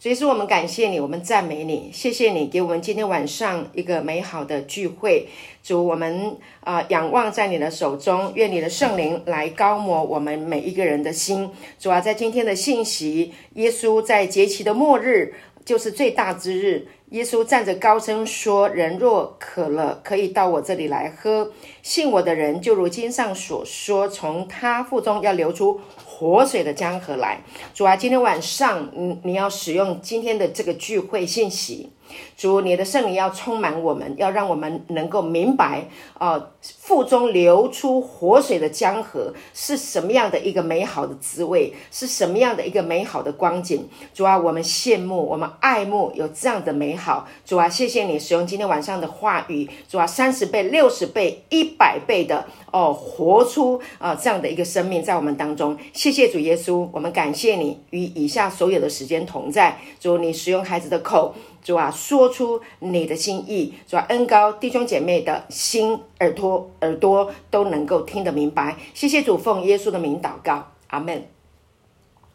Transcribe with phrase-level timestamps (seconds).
[0.00, 5.26] 所以说，我们感谢你，我们赞美你，谢谢你给我们今天晚上一个美好的聚会。
[5.60, 11.50] 主，我们啊仰望在你的手中，愿你的圣灵来高摩我们每一个人的心。
[11.80, 15.34] 主啊，在今天的信息，耶稣在节期的末日，
[15.68, 21.52] 就是最大之日，耶稣站着高声说：“人若渴了，可以到我这里来喝。
[21.82, 27.42] 信我的人，就如经上所说，从他腹中要流出。”活水的江河来，
[27.74, 31.90] 主啊，今天晚上，你你要使用今天的这个聚会信息。
[32.36, 43.88] 主，你的圣灵要充满我们，要让我们能够明白，啊，腹中流出活水的江河是什么样的一个美好的滋味，是什么样的一个美好的光景。
[44.14, 47.26] 主啊，我们羡慕，我们爱慕有这样的美好。
[47.44, 49.68] 主啊，谢谢你使用今天晚上的话语。
[49.88, 55.76] 主啊，三十倍、六十倍、一百倍的哦，活出啊这样的一个生命在我们当中。
[55.92, 59.78] 谢谢主耶稣，我们感谢你与以下所有的时间同在。
[59.98, 61.34] 主，你使用孩子的口。
[61.62, 68.76] 主啊，说出你的心意，主啊，恩高弟兄姐妹的心耳朵耳朵都能够听得明白。
[68.94, 71.22] 谢谢主，奉耶稣的名祷告，阿门。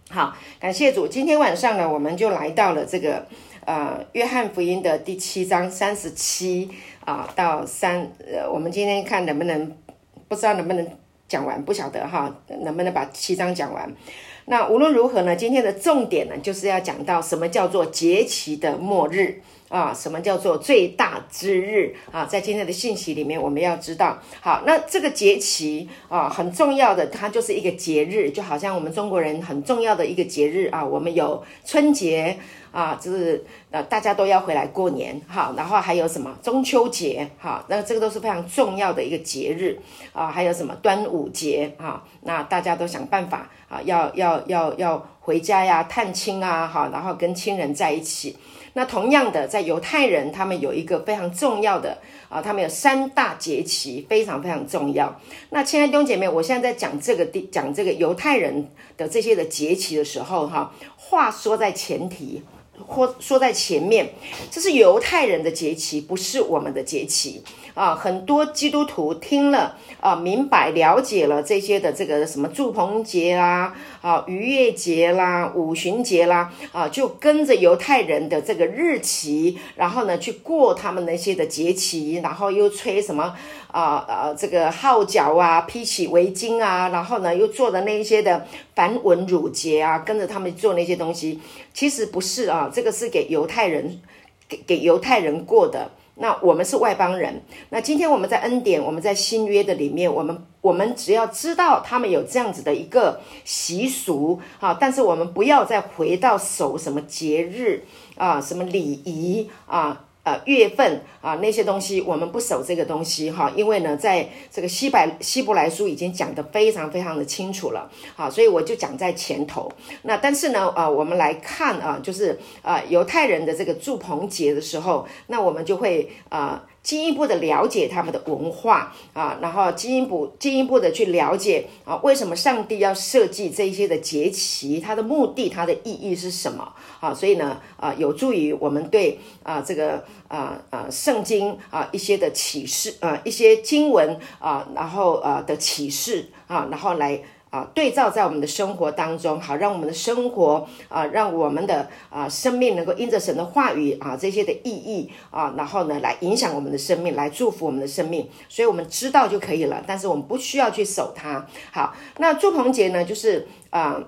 [0.09, 1.08] 好，感谢主。
[1.08, 3.25] 今天晚上呢，我们就来到了这个
[3.66, 6.70] 呃约翰福音的第七章三十七
[7.03, 9.76] 啊到三呃，我们今天看能不能
[10.28, 10.88] 不知道能不能
[11.28, 13.92] 讲完，不晓得哈，能不能把七章讲完。
[14.45, 15.36] 那无论如何呢？
[15.36, 19.41] 今天的重点呢，就是要讲到什么叫做节期的末日
[19.74, 19.94] 啊？
[19.94, 22.26] 什么叫做最大之日啊？
[22.26, 32.38] 在今天的信息里面，我们要知道，好，那这个节期啊，很重要的，它就是一个节日，就好像我们中国人很重要的一个节日啊，我们有春节。
[32.74, 39.80] 啊，就是呃，大家都要回来过年哈，然后还有什么中秋节哈，那这个都是非常重要的一个节日
[40.12, 48.36] 啊，还有什么端午节啊，那大家都想办法啊，要要要要回家呀，探亲啊，哈，然后跟亲人在一起。
[48.74, 55.17] 那同样的，在犹太人他们有一个非常重要的啊，他们有三大节期，非常非常重要。
[55.52, 58.67] 那亲爱的弟兄姐妹，我现在在讲这个地，讲这个犹太人
[58.98, 62.44] 的这些的节期的时候哈，话说在前提。
[62.86, 64.14] 或说在前面，
[64.50, 67.95] 这是犹太人的节期，不是我们的节期啊！
[67.95, 83.36] 很多基督徒听了啊，明白了解了这些的这个什么祝棚节啦、啊逾越节啦、五旬节啦啊，就跟着犹太人的这个日期，然后呢去过他们那些的节期，然后又吹什么。
[83.73, 88.45] 啊啊，这个号角啊，披起围巾啊，然后呢，又做的那一些的
[88.76, 91.39] 繁文缛节啊，跟着他们做那些东西，
[91.73, 94.02] 其实不是啊，这个是给犹太人，
[94.48, 95.92] 给给犹太人过的。
[96.16, 97.42] 那我们是外邦人。
[97.70, 107.83] 那今天我们在恩典，我们在新约的里面，我们我们只要知道他们有这样子的一个习俗啊，但是我们不要再回到守什么节日
[108.16, 110.06] 啊，什么礼仪啊。
[110.23, 119.70] 呃，月份啊，那些东西我们不守这个东西哈，因为呢，在这个希伯希伯来书已经讲得非常非常的清楚了，好，所以我就讲在前头。
[120.04, 126.64] 那但是呢，呃，我们来看啊，就是呃犹太人的这个祝棚节的时候，那我们就会啊。
[126.83, 134.81] 进一步的了解他们的文化啊，然后进一步进一步的去了解啊，为什么上帝要设计这些的节期？
[134.81, 136.74] 它的目的，它的意义是什么？
[137.00, 147.21] 啊，所以呢，啊，有助于我们对啊这个啊啊圣经啊一些的启示啊一些经文啊，然后啊的启示啊，然后来。
[147.53, 158.27] 啊，对照在我们的生活当中，好让我们的生活啊，让我们的啊生命能够因着神的话语啊这些的意义啊，然后呢来影响我们的生命，来祝福我们的生命。
[158.50, 161.45] 所以我们知道就可以了，但是我们不需要去守它。
[161.71, 164.03] 好，那祝棚节呢，就是啊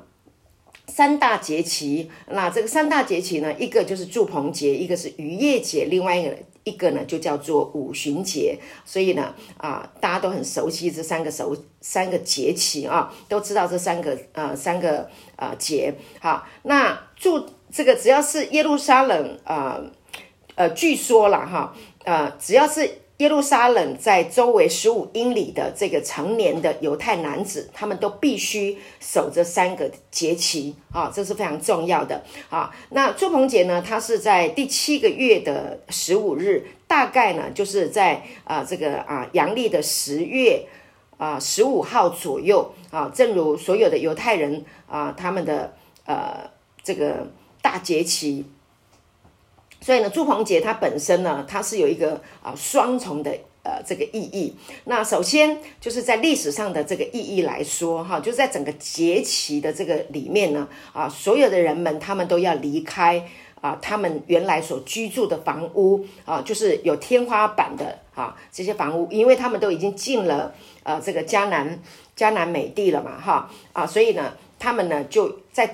[0.88, 2.09] 三大节期。
[2.31, 6.35] 那这个三大节期呢，一个就是祝棚节，一个是渔业节，另外一个。
[6.66, 15.96] 一个呢就叫做五旬节，所以呢啊大家都很熟悉这三个熟三个节气啊，都知道这三个呃三个呃节。
[16.20, 19.80] 好，那住这个只要是耶路撒冷啊
[20.56, 21.74] 呃，据说了哈
[22.04, 23.00] 呃，只要是。
[23.19, 32.75] 耶路撒冷在周围十五英里的这个成年的犹太男子，他们都必须守这三个节期啊，这是非常重要的啊。
[32.89, 40.67] 那祝棚节呢，它是在第七个月的十五日，大概呢就是在啊这个啊阳历的十月
[41.15, 43.09] 啊十五号左右啊。
[43.15, 45.73] 正如所有的犹太人啊，他们的
[46.06, 46.50] 呃
[46.83, 47.27] 这个
[47.62, 48.45] 大节期。
[49.86, 53.30] 所以呢，祝棚节它本身呢，它是有一个啊双重的
[53.62, 54.56] 呃这个意义。
[54.86, 63.24] 那首先就是在历史上的这个意义来说，哈，就在整个节期的这个里面呢，啊，所有的人们他们都要离开
[63.62, 71.80] 啊，他们原来所居住的房屋啊，就是有天花板的啊，这些房屋，因为他们都已经进了呃这个迦南
[72.18, 75.72] 迦南美地了嘛，哈啊，所以呢，他们呢就在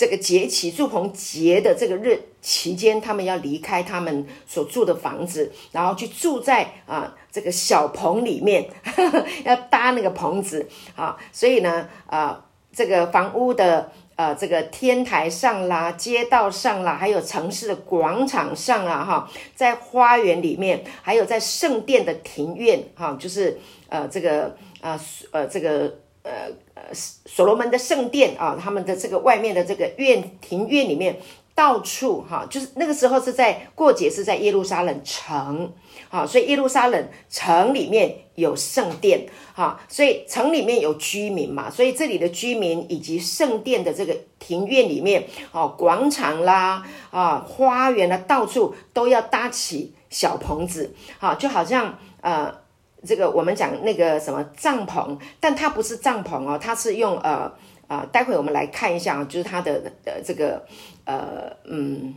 [0.00, 8.66] 这个节期祝棚节的这个日期间，他们要离开他们所住的房子，然后去住在啊这个小棚里面，
[9.44, 10.66] 要搭那个棚子
[10.96, 13.92] 啊，所以呢，啊这个房屋的。
[14.16, 23.58] 呃，这个天台上啦，街道上啦，还有城市的广场上啊，哈，在花园里面，还有在圣殿的庭院，哈，就是
[23.88, 25.00] 呃，这个呃
[25.30, 31.20] 呃，这个呃呃，所罗门的圣殿啊，他们的这个外面的这个院庭院里面。
[31.52, 35.70] 到处哈，就是那个时候是在过节，是在耶路撒冷城，
[36.08, 52.54] 好，所以耶路撒冷城里面有圣殿，哈，所以城里面有居民嘛，所以这里的居民以及圣殿的这个庭院里面，哦，广场啦，啊，花园啦，到处都要搭起小棚子，好，就好像呃，
[53.04, 57.52] 这个我们讲那个什么帐篷，但它不是帐篷哦，它是用呃。
[57.90, 60.64] 啊，待会我们来看一下，就是它的呃这个
[61.04, 62.14] 呃嗯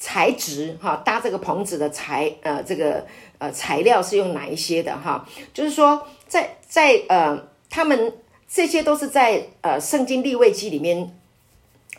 [0.00, 3.06] 材质哈，搭这个棚子的材呃这个
[3.38, 5.24] 呃材料是用哪一些的哈？
[5.54, 7.40] 就是说在在呃
[7.70, 8.14] 他们
[8.48, 11.16] 这些都是在呃圣经立位记里面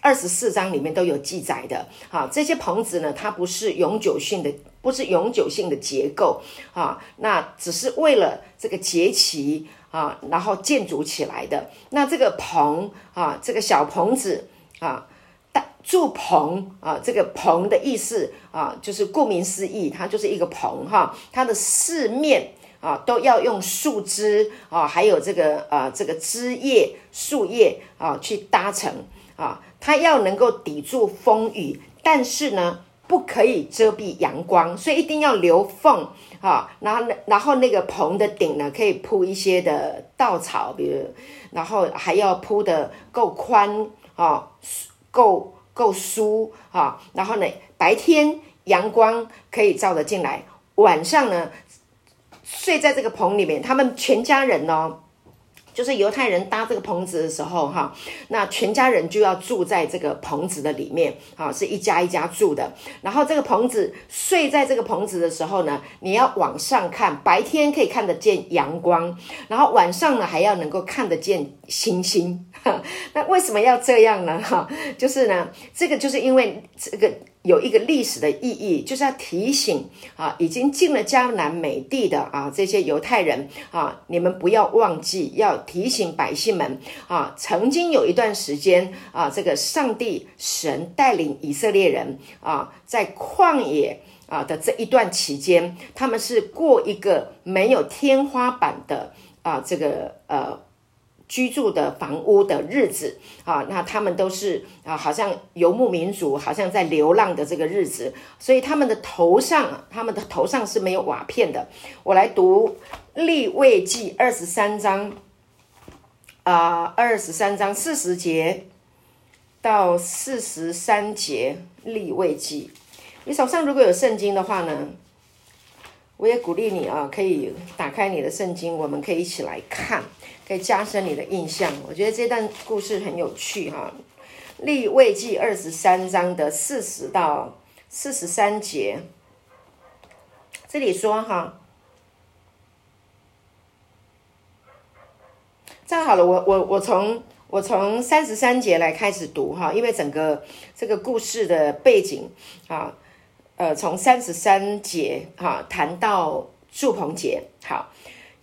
[0.01, 1.87] 二十四章里面都有记载的。
[2.09, 4.53] 哈，这些棚子呢，它不是永久性的，
[4.87, 6.41] 不是永久性的结构
[6.73, 9.67] 啊，那只是为了这个节期。
[9.89, 14.47] 啊，然后建筑起来的那这个棚啊，这个小棚子
[14.79, 15.07] 啊，
[15.53, 22.51] 大住棚啊，这个棚的意思啊，就是顾名思义，它就是一个棚哈，它的四面
[22.81, 28.93] 啊都要用树枝啊，还有这个呃这个枝叶树叶啊去搭成
[29.37, 32.81] 啊，它要能够抵住风雨，但是呢。
[33.07, 36.07] 不可以遮蔽阳光，所以一定要留缝
[36.41, 36.69] 啊。
[36.79, 41.05] 然后，然后那个棚的顶呢，可以铺一些的稻草，比如，
[41.51, 44.47] 然后还要铺的够宽啊，
[45.11, 47.01] 够够疏啊。
[47.13, 50.43] 然后呢，白天阳光可以照得进来，
[50.75, 51.49] 晚上呢，
[52.43, 54.99] 睡在这个棚里面，他们全家人哦。
[55.77, 57.93] 就是犹太人搭这个棚子的时候，哈，
[58.29, 62.73] 那全家人就要住在这个棚子的里面，啊，是一家一家住的。
[63.03, 69.15] 然后这个棚子睡在这个棚子的时候呢，你要往上看，白天可以看得见阳光，
[69.49, 72.43] 然后晚上呢还要能够看得见星星。
[73.13, 74.41] 那为什么要这样呢？
[74.41, 77.07] 哈，就是呢，这个就是因为这个。
[77.47, 100.66] 有一个历史的意义，就是要提醒啊，已经进了江南美地的啊这些犹太人啊，你们不要忘记，要提醒百姓们啊，曾经有一段时间啊，这个上帝神带领以色列人啊，在旷野啊的这一段期间，他们是过一个没有天花板的啊这个呃。
[101.27, 111.67] 居住的房屋的日子啊，那他们都是啊，好像游牧民族，好像在流浪的这个日子，所以他们的头上，他们的头上是没有瓦片的。
[112.03, 112.77] 我来读
[113.13, 115.11] 立位记二十三章
[116.43, 118.65] 啊，二十三章四十节
[119.61, 122.71] 到四十三节立位记。
[123.25, 124.87] 你手上如果有圣经的话呢，
[126.15, 130.01] 我也鼓励你啊，可以打开你的圣经，我们可以一起来看。
[130.47, 131.69] 可以加深你的印象。
[131.87, 133.91] 我觉得这段故事很有趣哈。
[134.59, 137.57] 立位记二十三章的四十到
[137.89, 138.99] 四十三节，
[140.67, 141.59] 这里说哈，
[145.85, 150.43] 这样好了，我我我从我从三十三节来开始读哈，因为整个
[150.75, 152.27] 这个故事的背景
[152.67, 152.95] 啊，
[153.57, 157.91] 呃，从三十三节哈谈到祝棚节，好。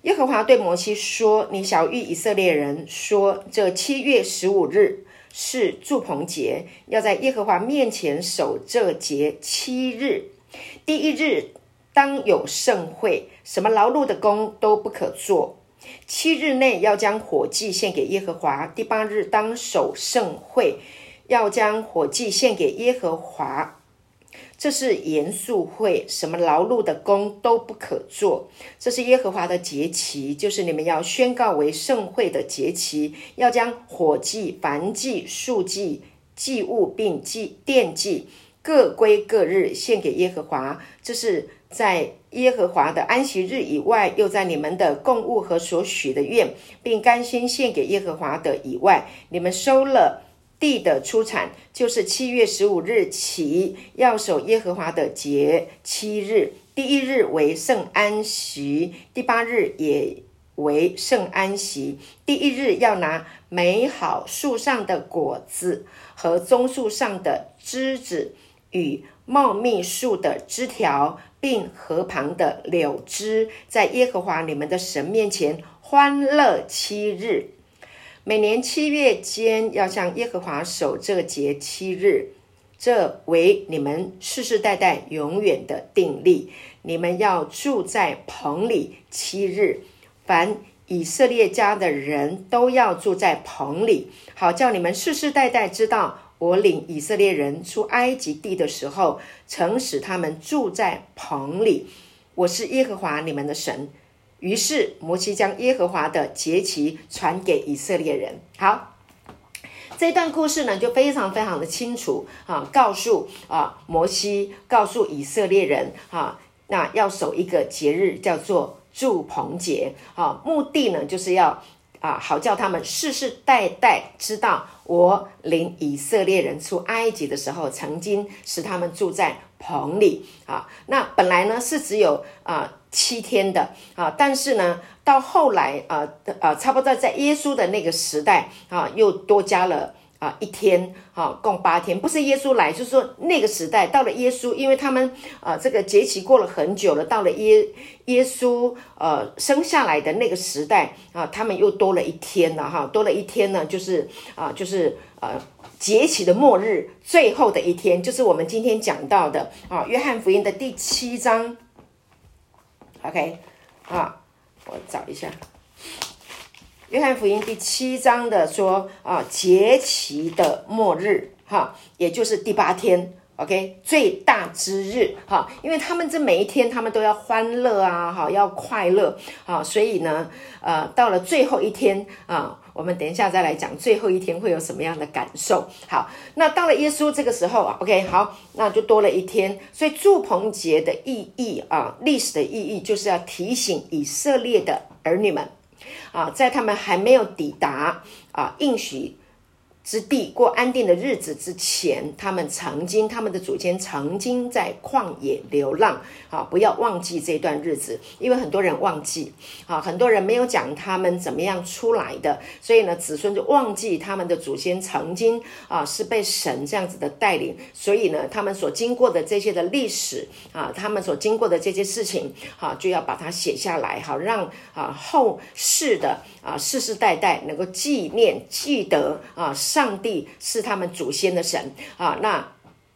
[0.04, 10.25] 耶和华对摩西说：“你小谕以色列人说，这七月十五日是祝棚节，要在耶和华面前守这节七日。
[10.84, 11.52] 第一日
[11.94, 15.56] 当有盛会，什么劳碌的工都不可做。
[16.06, 18.66] 七日内要将火祭献给耶和华。
[18.66, 20.80] 第八日当守盛会，
[21.28, 23.80] 要将火祭献给耶和华。”
[24.64, 28.49] 这是严肃会，什么劳碌的工都不可做。
[28.78, 36.00] 这是耶和华的节期，就是你们要宣告为盛会的节期，要将火祭、燔祭、树祭、
[36.35, 38.28] 祭物并祭奠祭
[38.62, 40.83] 各归各日献给耶和华。
[41.02, 50.23] 这是在耶和华的安息日以外，又在你们的供物和所许的愿，并甘心献给耶和华的以外，你们收了
[50.58, 56.52] 地的出产，就是七月十五日起要守耶和华的节七日。
[56.75, 60.23] 第一日为圣安息，第八日也
[60.56, 61.99] 为圣安息。
[62.26, 68.34] 第一日要拿美好树上的果子和棕树上的枝子
[68.70, 77.50] 与茂密树的枝条，并河旁的柳枝，在耶和华你们的神面前欢乐七日。
[78.26, 82.31] 每年七月间要向耶和华守这节七日，
[82.78, 86.50] 这为你们世世代代永远的定例。
[86.81, 89.81] 你们要住在棚里七日，
[90.25, 101.88] 凡以色列家的人都要住在棚里，好叫你们世世代代知道，我领以色列人出埃及地的时候，曾使他们住在棚里。
[102.37, 103.90] 我是耶和华你们的神。
[104.44, 108.38] 于是摩西将耶和华的节期传给以色列人。
[108.58, 108.94] 好，
[109.96, 121.62] 这段故事呢就非常非常的清楚啊，告诉啊摩西，告诉以色列人啊，那要守一个节日叫做祝棚节啊，目的呢就是要
[122.00, 130.68] 啊好叫他们世世代代知道我领以色列人出埃及的时候，曾经使他们住在棚里啊。
[130.87, 132.73] 那本来呢是只有啊。
[132.94, 141.99] 七天的啊，但是呢，到后来啊，啊，差不多在耶稣的那个时代啊，又多加了啊一天啊，共八天。
[141.99, 147.66] 不是耶稣来，就是说那个时代到了耶稣，因为他们啊，这个节期过了很久了，到了耶
[148.04, 155.33] 耶稣呃生下来的那个时代啊，他们又多了一天了哈，多了一天呢，就是啊，就是呃
[155.84, 161.58] 节期的末日最后的一天，就是我们今天讲到的啊，约翰福音的第七章。
[163.02, 163.38] OK，
[163.86, 164.18] 啊，
[164.64, 165.28] 我找一下
[166.88, 173.12] 《约翰福音》第七章的说啊，节期的末日，哈，也就是第八天。
[173.36, 180.30] OK，最大之日，哈，因为他们这每一天，他们都要欢乐啊，哈，要快乐，啊，所以呢，
[180.62, 182.58] 呃，到了最后一天啊。
[182.75, 185.66] 我们等一下再来讲最后一天会有什么样的感受。
[185.88, 189.59] 好，那到了耶稣这个时候啊，OK，好，那就多了一天。
[189.73, 195.49] 所以祝棚节的意义啊，历史的意义就是要提醒以色列的儿女们
[196.12, 198.02] 啊，在他们还没有抵达
[198.33, 199.16] 啊应许。
[199.84, 206.00] 之地过安定的日子之前，他们曾经，他们的祖先曾经在旷野流浪。
[206.30, 209.32] 啊，不要忘记这段日子，因为很多人忘记。
[209.66, 217.56] 啊，很多人没有讲他们怎么样出来的，所以呢，子孙就忘记他们的祖先曾经啊是被神这样子的带领。
[217.72, 229.52] 所以呢，他们所经过的这些的历史啊，他们所经过的这些事情，啊，就要把它写下来，好让啊后世的啊世世代代能够纪念、记得啊。
[229.75, 232.52] 上帝是他们祖先的神啊，那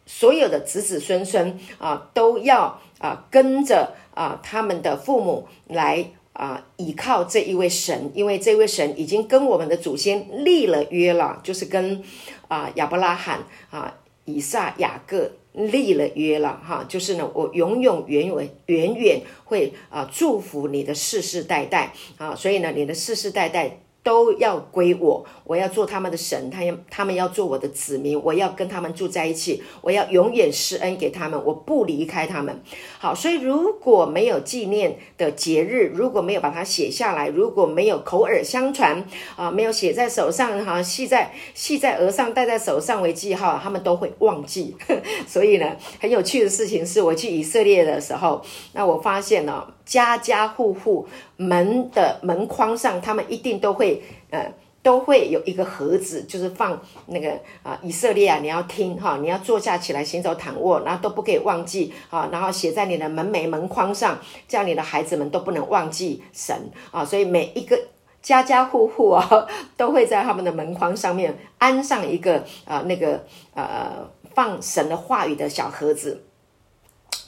[0.07, 12.01] 所有的子子孙孙啊，都要啊跟着啊他们的父母来啊倚靠这一位神，因为这位神已经跟我们的祖先立了约了，就是跟
[12.47, 13.93] 啊亚伯拉罕啊
[14.25, 23.81] 以撒雅各立了约了哈，就是呢我永永远远远远会啊祝福你的世世代代啊，所以呢你的世世代代。
[24.09, 32.59] 都要归我，我要做他们的神，他要他们要做我的子民，我要跟他们住在一起，我要永远施恩给他们，我不离开他们。
[32.99, 39.05] 好，所以如果没有纪念的节日，如果没有把它写下来，如果没有口耳相传
[39.37, 44.75] 啊，没有写在手上哈，系在系在额上，戴在手上为记号，他们都会忘记。
[45.29, 48.41] 所以呢，很有趣的事情是，我去以色列的时候，
[48.73, 49.67] 那我发现呢。
[49.89, 53.98] 家家户户门的门框上，他们一定都会
[54.31, 67.79] 呃都会有一个盒子，就是放那个啊以色列啊，你要听哈，你要坐下起来行走躺卧，然后都不可以忘记啊，然后写在你的门楣门框上，这样你的孩子们都不能忘记神啊，所以每一个
[68.23, 76.25] 家家户户啊，都会在他们的门框上面安上一个啊那个呃放神的话语的小盒子。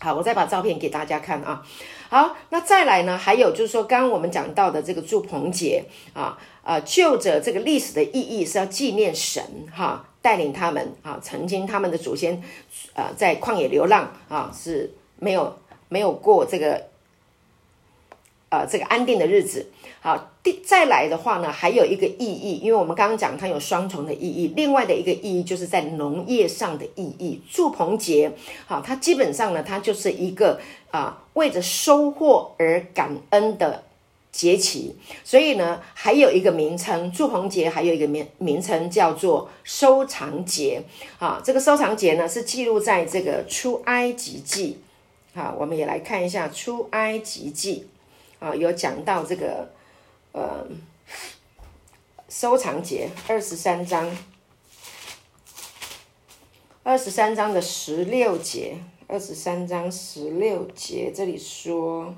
[0.02, 1.62] 好，我再把照片给大家看啊。
[2.08, 3.18] 好，那再来呢？
[3.18, 6.36] 还有就是说，刚刚我们讲到的这个祝棚节啊，
[6.70, 9.42] 呃，就着这个历史的意义是要纪念神
[9.74, 12.40] 哈，带领他们啊，曾经他们的祖先
[12.94, 15.58] 呃在旷野流浪啊，是没有
[15.88, 16.86] 没有过这个
[18.50, 19.66] 呃这个安定的日子。
[20.00, 24.52] 好，第再来的话呢，还有一个意义，因为我们刚刚讲它有双重的意义。
[24.54, 27.42] 另外的一个意义就是在农业上的意义。
[27.50, 28.30] 祝棚节，
[28.68, 30.60] 好，它基本上呢，它就是一个
[30.92, 33.82] 啊，为着收获而感恩的
[34.32, 34.94] 节期，
[35.24, 40.82] 所以呢，还有一个名称，祝棚节还有一个名名称叫做收藏节
[41.18, 41.42] 啊。
[41.44, 44.78] 这个收藏节呢，是记录在这个出埃及记
[45.34, 45.52] 啊。
[45.58, 47.88] 我们也来看一下出埃及记
[48.38, 49.72] 啊，有讲到这个
[50.30, 50.64] 呃
[52.28, 54.16] 收藏节二十三章，
[56.84, 62.14] 二十三章的十六节，二十三章十六节这里说。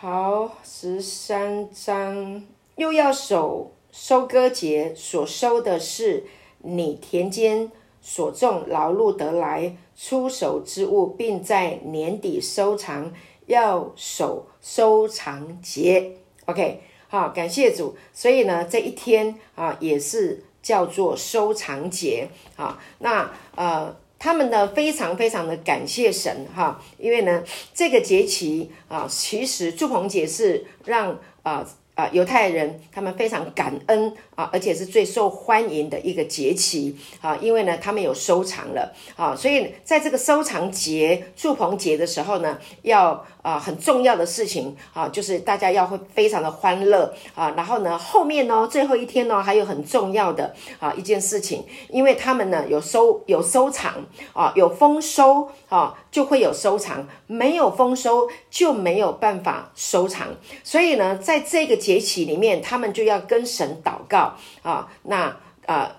[0.00, 2.44] 好，十三章
[2.76, 6.22] 又要守收割节，所收的是
[6.58, 13.12] 你田间所种劳碌得来出手之物，并在年底收藏，
[13.46, 16.12] 要守收藏节。
[16.46, 17.96] OK，好，感谢主。
[18.12, 22.80] 所以呢，这一天啊，也是叫做收藏节啊。
[23.00, 23.96] 那呃。
[24.18, 31.66] 他们呢，非常非常的感谢神哈，因为呢，这个节期啊，其实祝棚节是让啊。
[31.98, 55.98] 啊，犹太人他们非常感恩啊，而且是最受欢迎的一个节期啊，因为呢，他们有收藏了啊，所以在这个收藏节、祝棚节的时候呢，要啊很重要的事情啊，就是大家要会非常的欢乐啊，然后呢，后面呢，最后一天呢，还有很重要的啊一件事情，因为他们呢有收有收藏啊，有丰收啊。
[56.10, 60.28] 就会有收藏，没有丰收就没有办法收藏。
[60.64, 64.90] 所以呢，在这个节气里面，他们就要跟神祷告啊。
[65.02, 65.36] 那
[65.66, 65.90] 呃，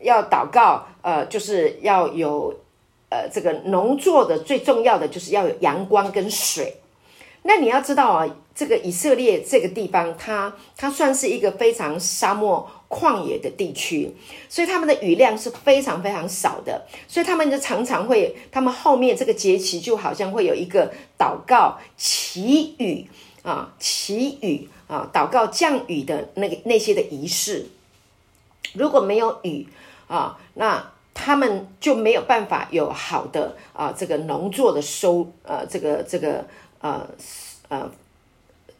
[0.00, 2.54] 要祷告，呃，就是要有
[3.10, 6.80] 呃这个农作的最重要的就是要有阳光跟水。
[7.44, 12.68] 那你要知道啊，这个以色列这个地方，它它算是一个非常沙漠。
[12.86, 14.14] 旷野的地区，
[14.48, 23.04] 所以他们的雨量是非常非常少的，所以他们就常常会，他们后面这个节期就好像会有一个祷告祈雨
[23.42, 27.66] 啊，祈雨啊，祷告降雨的那个那些的仪式。
[28.74, 29.66] 如果没有雨
[30.06, 36.46] 啊，那他们就没有办法有好的啊这个农作的收呃这个这个
[36.84, 37.08] 呃
[37.68, 37.90] 呃。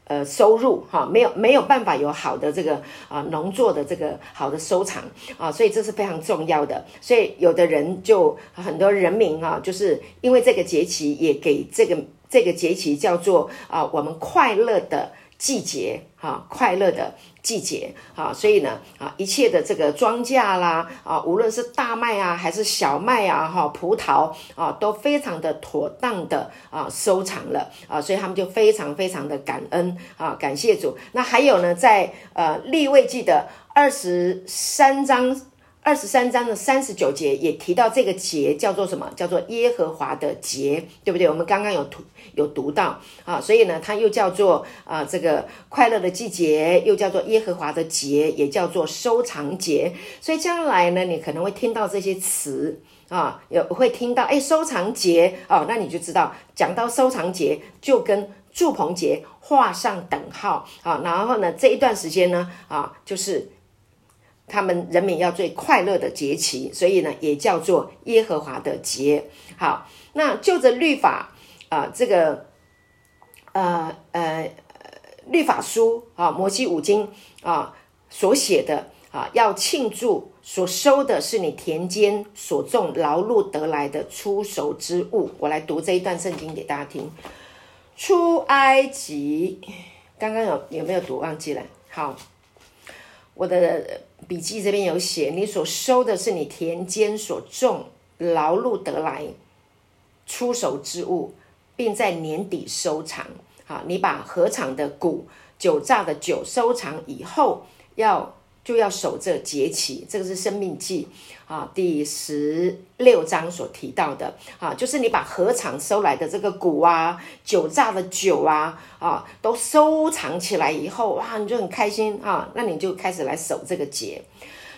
[0.06, 5.02] 呃，收入哈没有没有办法有好的这个啊农作的这个好的收藏
[5.38, 6.84] 啊，所以这是非常重要的。
[7.00, 11.96] 所以有的人就很多人民啊，就是因为这个节气也给这个
[12.28, 15.10] 这个节气叫做啊我们快乐的。
[15.36, 17.12] 季节哈，快乐的
[17.44, 30.96] 季节啊，所以呢啊，一切的这个庄稼啦啊，无论是大麦啊还是小麦啊哈，葡萄啊，都非常的妥当的啊收藏了啊，所以他们就非常非常的感恩啊，感谢主。
[31.12, 35.40] 那还有呢，在呃立位记的二十三章。
[35.84, 39.12] 二十三章的三十九节也提到这个节叫做什么？
[39.14, 41.28] 叫做耶和华的节，对不对？
[41.28, 42.02] 我们刚刚有读
[42.34, 49.92] 有读到啊，所以呢，它又叫做啊这个快乐的季节，又叫做耶和华的节，也叫做收藏节。
[50.22, 61.02] 所以将来呢，你可能会听到这些词啊，有会听到哎收藏节哦，那你就知道讲到收藏节就跟祝棚节画上等号啊。
[61.04, 63.50] 然后呢，这一段时间呢啊，就是。
[64.46, 69.24] 他们人民要最快乐的节期，所以呢，也叫做耶和华的节。
[69.56, 71.32] 好，那就着律法
[71.68, 72.46] 啊，这个
[73.52, 74.50] 呃呃
[75.26, 77.08] 律法书啊，摩西五经
[77.42, 77.74] 啊
[78.10, 85.30] 所写的啊，要庆祝所收的是你田间所种劳碌得来的出手之物。
[85.38, 87.10] 我来读这一段圣经给大家听。
[87.96, 89.60] 出埃及，
[90.18, 91.18] 刚刚有有没有读？
[91.18, 91.62] 忘记了。
[91.88, 92.16] 好，
[93.34, 94.00] 我的。
[94.26, 97.84] 笔记这边有写，你所收的是你田间所种
[98.16, 99.26] 劳碌得来
[100.24, 101.34] 出手之物，
[101.76, 103.26] 并在年底收藏。
[103.66, 105.26] 好，你把合场的谷、
[105.58, 107.66] 酒榨的酒收藏以后，
[107.96, 108.33] 要。
[108.64, 111.06] 就要守这节期，这个是《生命记》
[111.52, 124.22] 啊第十六章所提到的啊，就是你把禾场收来的这个谷啊、酒榨的酒啊啊，都收藏起来以后，哇，你就很开心啊，那你就开始来守这个节。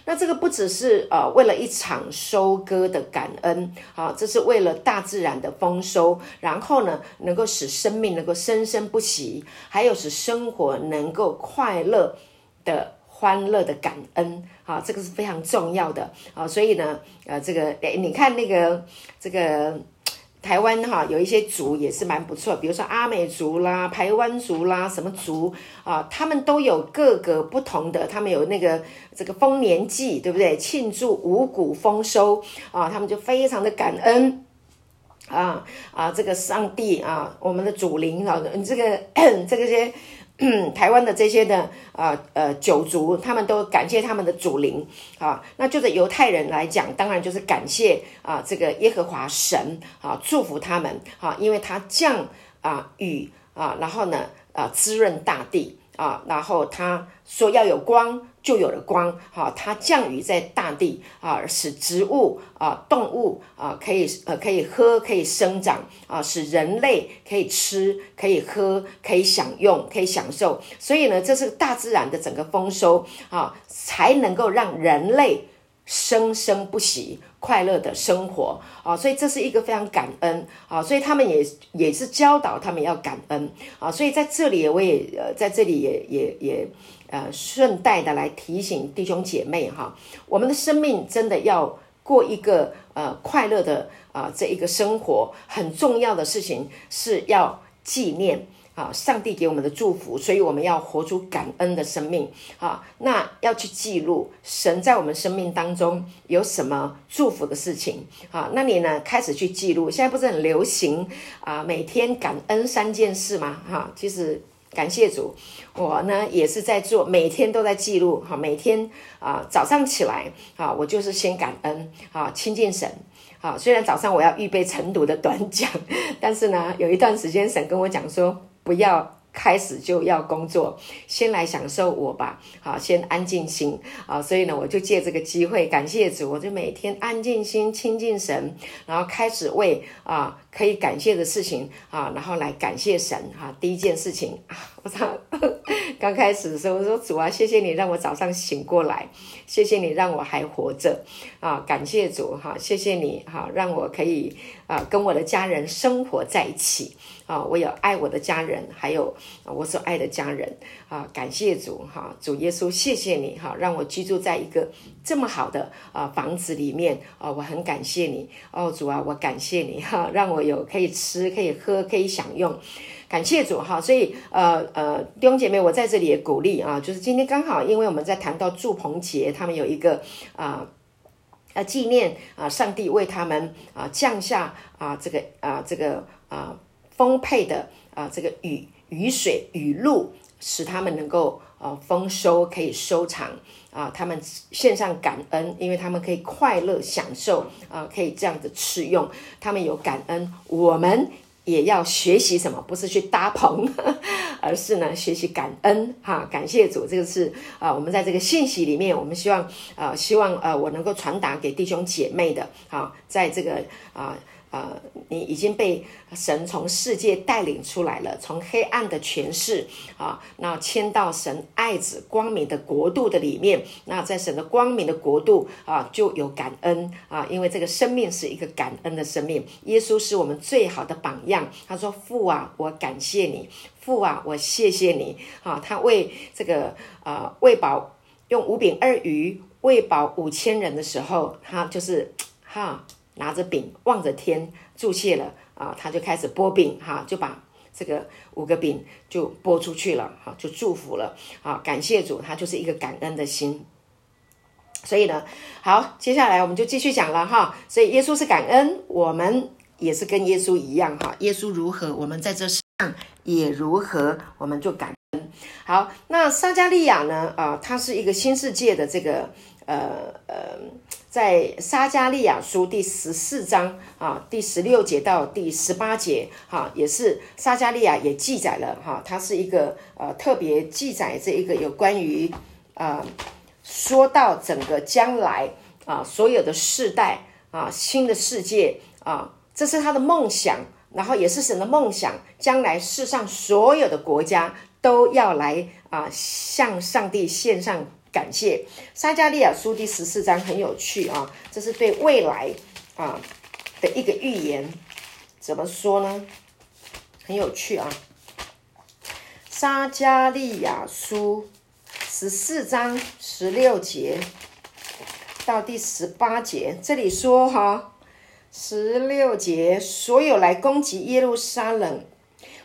[0.05, 12.17] 那这个不只是呃为了一场收割的感恩啊，这是为了大自然的丰收，然后呢，能够使生命能够生生不息，还有使生活能够快乐
[12.65, 12.96] 的。
[13.19, 18.85] 欢乐的感恩啊，这个是非常重要的啊，所以呢，呃，这个诶，你看那个
[19.19, 19.81] 这个
[20.43, 25.53] 台湾哈，有一些族也是蛮不错，比如说阿美族啦、台湾族啦，什么族
[25.83, 28.83] 啊，他们都有各个不同的，他们有那个
[29.15, 30.59] 这个丰年祭，对不对？
[30.59, 34.45] 庆祝五谷丰收啊，他们就非常的感恩
[35.29, 39.01] 啊啊，这个上帝啊，我们的主灵啊，这个
[39.49, 39.91] 这个些
[40.75, 44.87] 台湾的这些的呃呃九族，他们都感谢他们的祖灵
[45.19, 45.43] 啊。
[45.57, 52.27] 那就是犹太人来讲，当然就是感谢啊这个耶和华神啊，祝福他们啊，因为他降
[52.61, 58.29] 啊雨啊，然后呢啊滋润大地啊，然后他说要有光。
[58.47, 70.63] 就有了光，哈，它降雨在大地啊，使植物啊、动物啊可以呃可以喝，可以生长啊，使人类可以吃，可以喝，可以享用，可以享受。
[70.79, 75.47] 所以呢，这是大自然的整个丰收啊，才能够让人类
[75.85, 78.97] 生生不息、快乐的生活啊。
[78.97, 83.91] 所以这是一个非常感恩啊，所以他们也也是教导他们要感恩啊。
[83.91, 86.69] 所以在这里我也呃在这里也也也。
[87.09, 102.85] 呃，顺带的来提醒弟兄姐妹哈，我们的生命真的要过一个呃快乐的啊这一个生活，很重要的事情是要纪念啊上帝给我们的祝福，所以我们要活出感恩的生命啊。
[102.99, 108.51] 那要去记录神在我们生命当中有什么祝福的事情啊？
[108.53, 111.09] 那你呢开始去记录，现在不是很流行
[111.41, 113.63] 啊，每天感恩三件事吗？
[113.71, 114.43] 哈，其实。
[114.73, 115.35] 感谢主，
[115.75, 118.37] 我呢也是在做，每天都在记录哈。
[118.37, 122.91] 每天啊早上起来啊，我就是先感恩啊，亲近神
[123.41, 123.57] 啊。
[123.59, 125.71] 虽然早上我要预备晨读的短讲，
[126.21, 129.16] 但是呢，有一段时间神跟我讲说，不要。
[129.37, 143.55] 开始就要工作，先来享受我吧，好，先安静心啊，所以呢，我就借这个机会感谢主，我就每天安静心亲近神，然后开始为啊可以感谢的事情啊，然后来感谢神哈。
[143.61, 144.39] 第一件事情，
[144.83, 145.07] 我操，
[146.01, 149.07] 刚开始的时候我说主啊，谢谢你让我早上醒过来，
[149.47, 151.05] 谢谢你让我还活着
[151.41, 154.35] 啊，感谢主哈，谢谢你哈，让我可以
[154.67, 156.97] 啊跟我的家人生活在一起。
[157.27, 159.13] 啊，我有爱我的家人，还有
[159.45, 160.57] 我所爱的家人
[160.89, 161.09] 啊！
[161.13, 164.69] 感谢主哈，主耶稣，谢谢你哈，让我居住在一个
[165.03, 172.57] 这么好的啊房子里面啊，我很感谢你哦，主啊，我感谢你哈，让我有可以吃、可以喝、可以享用，
[173.09, 173.81] 感谢主哈。
[173.81, 180.01] 所以呃呃，弟兄姐妹，我在这里也鼓励啊，就是今天刚好，因为我们在谈到祝棚节，他们有一个
[180.37, 180.65] 啊
[181.55, 186.57] 呃纪念啊，上帝为他们啊降下啊这个啊这个啊。
[186.97, 193.31] 丰沛的啊，这个雨雨水雨露，使他们能够呃丰收，可以收藏
[193.71, 193.91] 啊。
[193.95, 194.19] 他们
[194.51, 199.09] 献上感恩，因为他们可以快乐享受啊，可以这样子吃用。
[199.41, 201.11] 他们有感恩，我们
[201.45, 202.63] 也要学习什么？
[202.67, 203.69] 不是去搭棚，
[204.41, 206.27] 而是呢学习感恩哈。
[206.31, 214.17] 感谢主，这个是啊，我们在这个信息里面，我们希望啊，希望呃，我能够传达给弟兄姐妹的啊，在这个啊。
[214.57, 219.67] 呃你已经被神从世界带领出来了，从黑暗的权势
[219.97, 223.63] 啊，那迁到神爱子光明的国度的里面。
[223.85, 229.47] 那在神的光明的国度啊，就有感恩啊，因为这个生命是一个感恩的生命。
[229.65, 231.49] 耶稣是我们最好的榜样。
[231.69, 233.49] 他说：“父啊，我感谢你；
[233.81, 237.97] 父啊，我谢谢你。”啊，他为这个呃喂饱
[238.29, 242.85] 用五饼二鱼喂饱五千人的时候，他就是哈。
[243.17, 247.43] 拿着饼望着天祝谢了啊，他就开始拨饼哈，就把
[247.75, 253.65] 这个五个饼就拨出去了哈，就祝福了啊，感谢主，他就是一个感恩的心。
[254.85, 255.25] 所以呢，
[255.63, 257.57] 好，接下来我们就继续讲了哈。
[257.69, 261.15] 所以耶稣是感恩，我们也是跟耶稣一样哈。
[261.19, 265.31] 耶稣如何，我们在这世上也如何，我们就感恩。
[265.65, 267.33] 好，那撒加利亚呢？
[267.37, 269.31] 啊，他是一个新世界的这个
[269.65, 270.59] 呃呃。
[271.17, 282.31] 在撒加利亚书第十四章啊，第十六节到第十八节，哈，也是撒加利亚也记载了哈，它是一个呃特别记载这一个有关于
[282.75, 283.03] 啊，
[283.63, 285.49] 说到整个将来
[285.87, 297.87] 啊，所有的世代啊，新的世界啊，这是他的梦想，然后也是神的梦想，将来世上所有的国家都要来啊，向上帝献上。
[298.17, 302.51] 感谢撒加利亚书第十四章很有趣啊，这是对未来
[302.97, 303.21] 啊
[303.83, 304.67] 的一个预言。
[305.39, 306.25] 怎么说呢？
[307.27, 307.87] 很有趣啊。
[309.51, 311.51] 撒加利亚书
[312.09, 314.19] 十四章十六节
[315.45, 317.93] 到第十八节，这里说哈，
[318.51, 322.03] 十六节所有来攻击耶路撒冷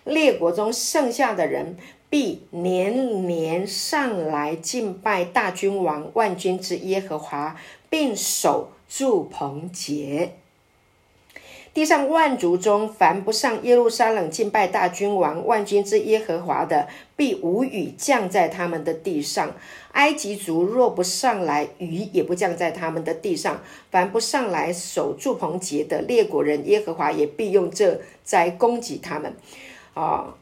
[0.05, 1.77] 列国中剩下的人。
[2.11, 7.55] 必年年上来敬拜大君王万军之耶和华，
[7.89, 10.33] 并守住棚节。
[11.73, 19.55] 地上万族中，凡不上耶路撒冷敬拜大君王万军之耶和华的，必无雨降在他们的地上。
[19.93, 23.61] 埃及族若不上来，雨也不降在他们的地上。
[23.89, 29.33] 凡不上来守住棚节的列国人，耶和华也必用这灾攻击他们。
[29.93, 30.35] 啊，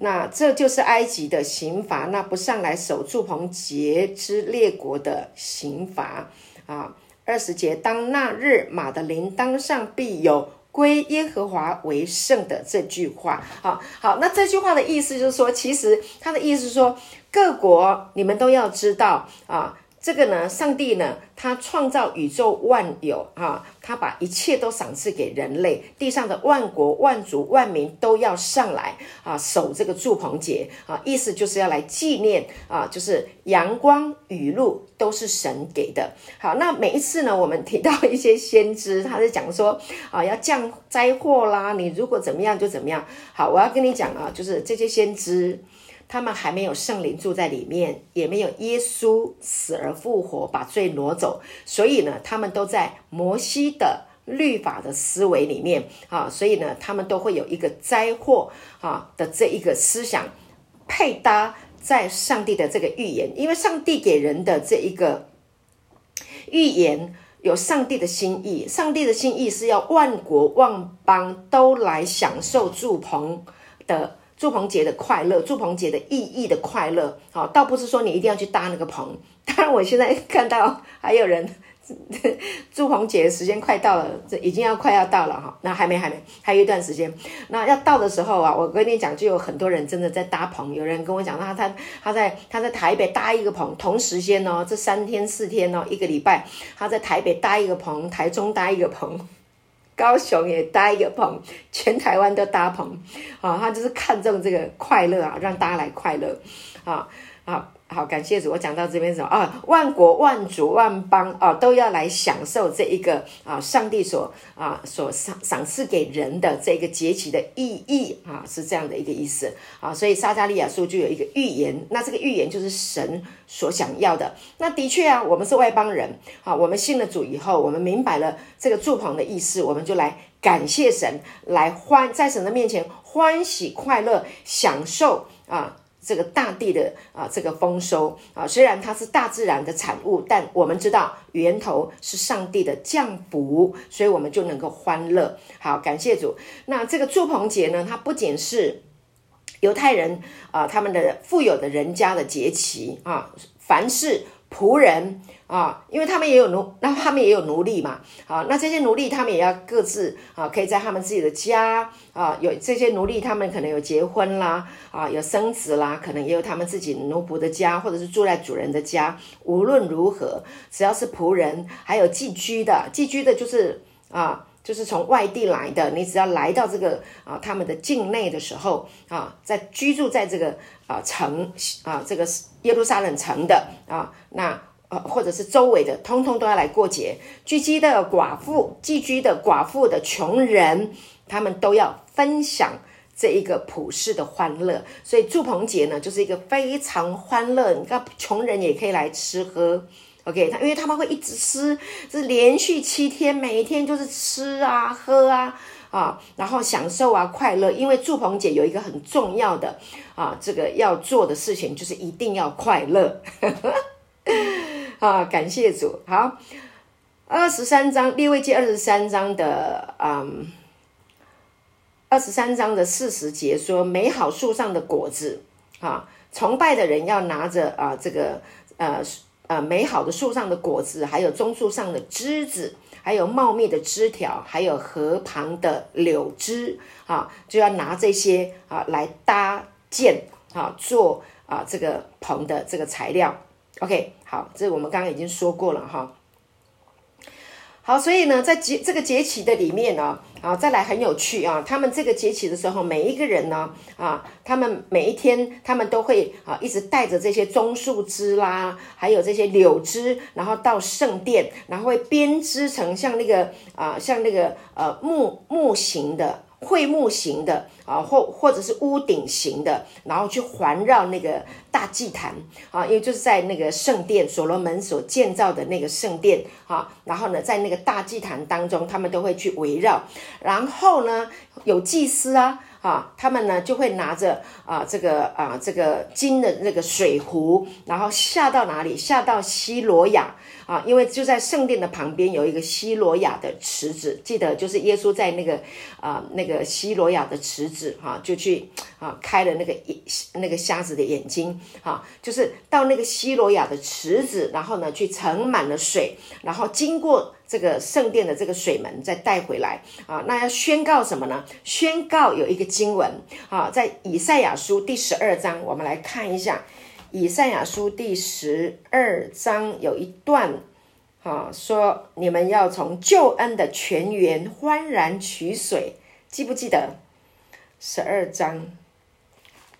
[0.00, 6.30] 那这就是埃及的刑罚，那不上来守住棚节之列国的刑罚
[6.66, 6.94] 啊。
[7.24, 13.44] 二十节，当那日马的铃铛上必有归耶和华为圣的这句话。
[13.60, 16.96] 好好，那这句话的意思就是说，其实他的意思是说，
[17.30, 19.78] 各国你们都要知道啊。
[20.08, 36.10] 这个呢，上帝呢，他创造宇宙万有啊，他把一切都赏赐给人类，地上的万国万族万民都要上来啊，守这个祝棚节啊，意思就是要来纪念啊，就是阳光雨露都是神给的。
[36.40, 39.78] 好，那每一次呢，我们提到一些先知， 他是讲说
[40.10, 43.04] 啊，要降灾祸啦，你如果怎么样就怎么样。
[43.34, 45.62] 好，我要跟你讲啊，就是这些先知。
[46.08, 60.28] 他们还没有圣灵住在里面，也没有耶稣死而复活把罪挪走，所以呢，他们都在摩西的律法的思维里面啊，所以呢，他们都会有一个灾祸啊的这一个思想
[60.86, 65.28] 配搭在上帝的这个预言，因为上帝给人的这一个
[66.50, 73.44] 预言有上帝的心意，上帝的心意是要万国万邦都来享受祝棚
[73.86, 74.16] 的。
[74.38, 79.18] 祝棚节的快乐，祝棚节的意义的快乐，好，倒不是说你一定要去搭那个棚。
[79.44, 81.48] 当然，我现在看到还有人，
[82.70, 85.58] 祝棚节的时间快到了，这已经要快要到了哈。
[85.62, 87.12] 那还没，还没，还有一段时间。
[87.48, 90.72] 那要到的时候啊，我跟你讲，就有很多人真的在搭棚。
[90.74, 91.74] 有人跟我讲，他他
[92.04, 96.46] 他在他在台北搭一个棚，同时间哦，这三天四天哦，一个礼拜，
[96.76, 99.18] 他在台北搭一个棚，台中搭一个棚。
[99.98, 101.38] 高雄也搭一个棚，
[101.72, 102.96] 全台湾都搭棚，
[103.40, 106.40] 啊，他就是看重这个快乐啊，让大家来快乐，
[106.84, 107.08] 啊
[107.44, 107.68] 啊。
[107.90, 108.50] 好，感谢主。
[108.50, 109.62] 我讲到这边什么啊？
[109.66, 119.94] 万国万族万邦啊，都要来享受这一个啊，上帝所啊所赏赏赐给人的这个节期的意义啊，是这样的一个意思啊。
[119.94, 124.34] 所以撒加利亚书就有一个预言，那这个预言就是神所想要的。
[124.58, 135.76] 那的确啊，我们是外邦人啊，我们信了主以后，我们明白了这个祝棚的意思，我们就来感谢神，来欢在神的面前欢喜快乐，享受啊。
[136.08, 145.36] 这个大地的啊，这个丰收啊，虽然它是大自然的产物，但我们知道源头是上帝的降福，所以我们就能够欢乐。
[145.58, 146.34] 好，感谢主。
[146.64, 148.84] 那这个祝棚节呢，它不仅是
[149.60, 154.22] 犹太人啊，他们的富有的人家的节期啊，凡是。
[154.50, 169.18] 仆人啊，因为他们也有奴，那他们也有奴隶嘛，啊，那这些奴隶他们也要各自啊，可以在他们自己的家啊，有这些奴隶，他们可能有结婚啦，啊，有生子啦，可能也有他们自己奴仆的家，或者是住在主人的家。
[169.44, 181.50] 无论如何，只要是仆人，还有寄居的，寄居的就是啊，就是从外地来的，你只要来到这个啊他们的境内的时候啊，在居住在这个啊城
[181.84, 182.26] 啊这个。
[182.62, 187.16] 耶路撒冷城的啊，那呃，或者是周围的，通通都要来过节。
[187.44, 190.92] 聚居的寡妇、寄居的寡妇的穷人，
[191.26, 192.72] 他们都要分享
[193.16, 194.84] 这一个普世的欢乐。
[195.04, 197.72] 所以祝棚节呢，就是一个非常欢乐。
[197.74, 199.84] 你看，穷人也可以来吃喝。
[200.24, 201.78] OK，他因为他们会一直吃，
[202.10, 205.60] 是连续七天，每一天就是吃啊、喝啊。
[205.90, 209.78] 啊，然后享受啊，快乐，因为祝鹏姐有一个很重要的
[210.14, 213.22] 啊，这个要做的事情就是一定要快乐。
[214.98, 216.00] 啊，感谢主。
[216.06, 216.36] 好，
[217.26, 220.46] 二十三章列位记二十三章的嗯，
[222.08, 225.42] 二十三章的四十节说，美好树上的果子
[225.80, 228.40] 啊，崇拜的人要拿着啊，这个
[228.76, 229.00] 呃
[229.46, 232.74] 呃美好的树上的果子，还有棕树上的枝子。
[233.00, 243.34] 还有茂密的枝条，还有河旁的柳枝啊，就要拿这些啊来搭建啊，做啊这个棚的这个材料。
[243.80, 246.12] OK，好，这我们刚刚已经说过了哈。
[247.80, 251.64] 好，所以呢，在节这个节气的里面呢，啊，再来很有趣啊。
[251.66, 272.34] 他们这个节气的时候，每一个人呢，啊，他们每一天，他们都会啊，一直带着这些棕树枝啦，还有这些柳枝，然后到圣殿，然后会编织成像那个啊，像那个呃木木形的桧木型的啊，或或者是屋顶型的，然后去环绕那个大祭坛
[272.70, 280.02] 啊，因为就是在那个圣殿，所罗门所建造的那个圣殿啊，然后呢，在那个大祭坛当中，他们都会去围绕，
[280.40, 281.30] 然后呢，
[281.64, 282.64] 有祭司啊。
[282.80, 288.96] 啊，他们呢就会拿着啊这个啊这个金的那个水壶，然后下到哪里？
[288.96, 290.34] 下到西罗亚
[290.66, 295.60] 啊，因为就在圣殿的旁边有一个西罗亚的池子，记得就是耶稣在那个
[296.00, 299.98] 啊那个西罗亚的池子哈，就去啊开了那个眼
[300.34, 307.34] 那个瞎子的眼睛哈，就是到那个西罗亚的池子，然后呢去盛满了水，然后经过。
[307.48, 311.42] 这个圣殿的这个水门再带回来啊，那要宣告什么呢？
[311.64, 313.10] 宣告有一个经文
[313.48, 316.62] 啊，在以赛亚书第十二章，我们来看一下
[317.10, 320.52] 以赛亚书第十二章有一段
[321.22, 325.94] 啊，说你们要从救恩的泉源欢然取水，
[326.28, 326.96] 记不记得？
[327.80, 328.66] 十二章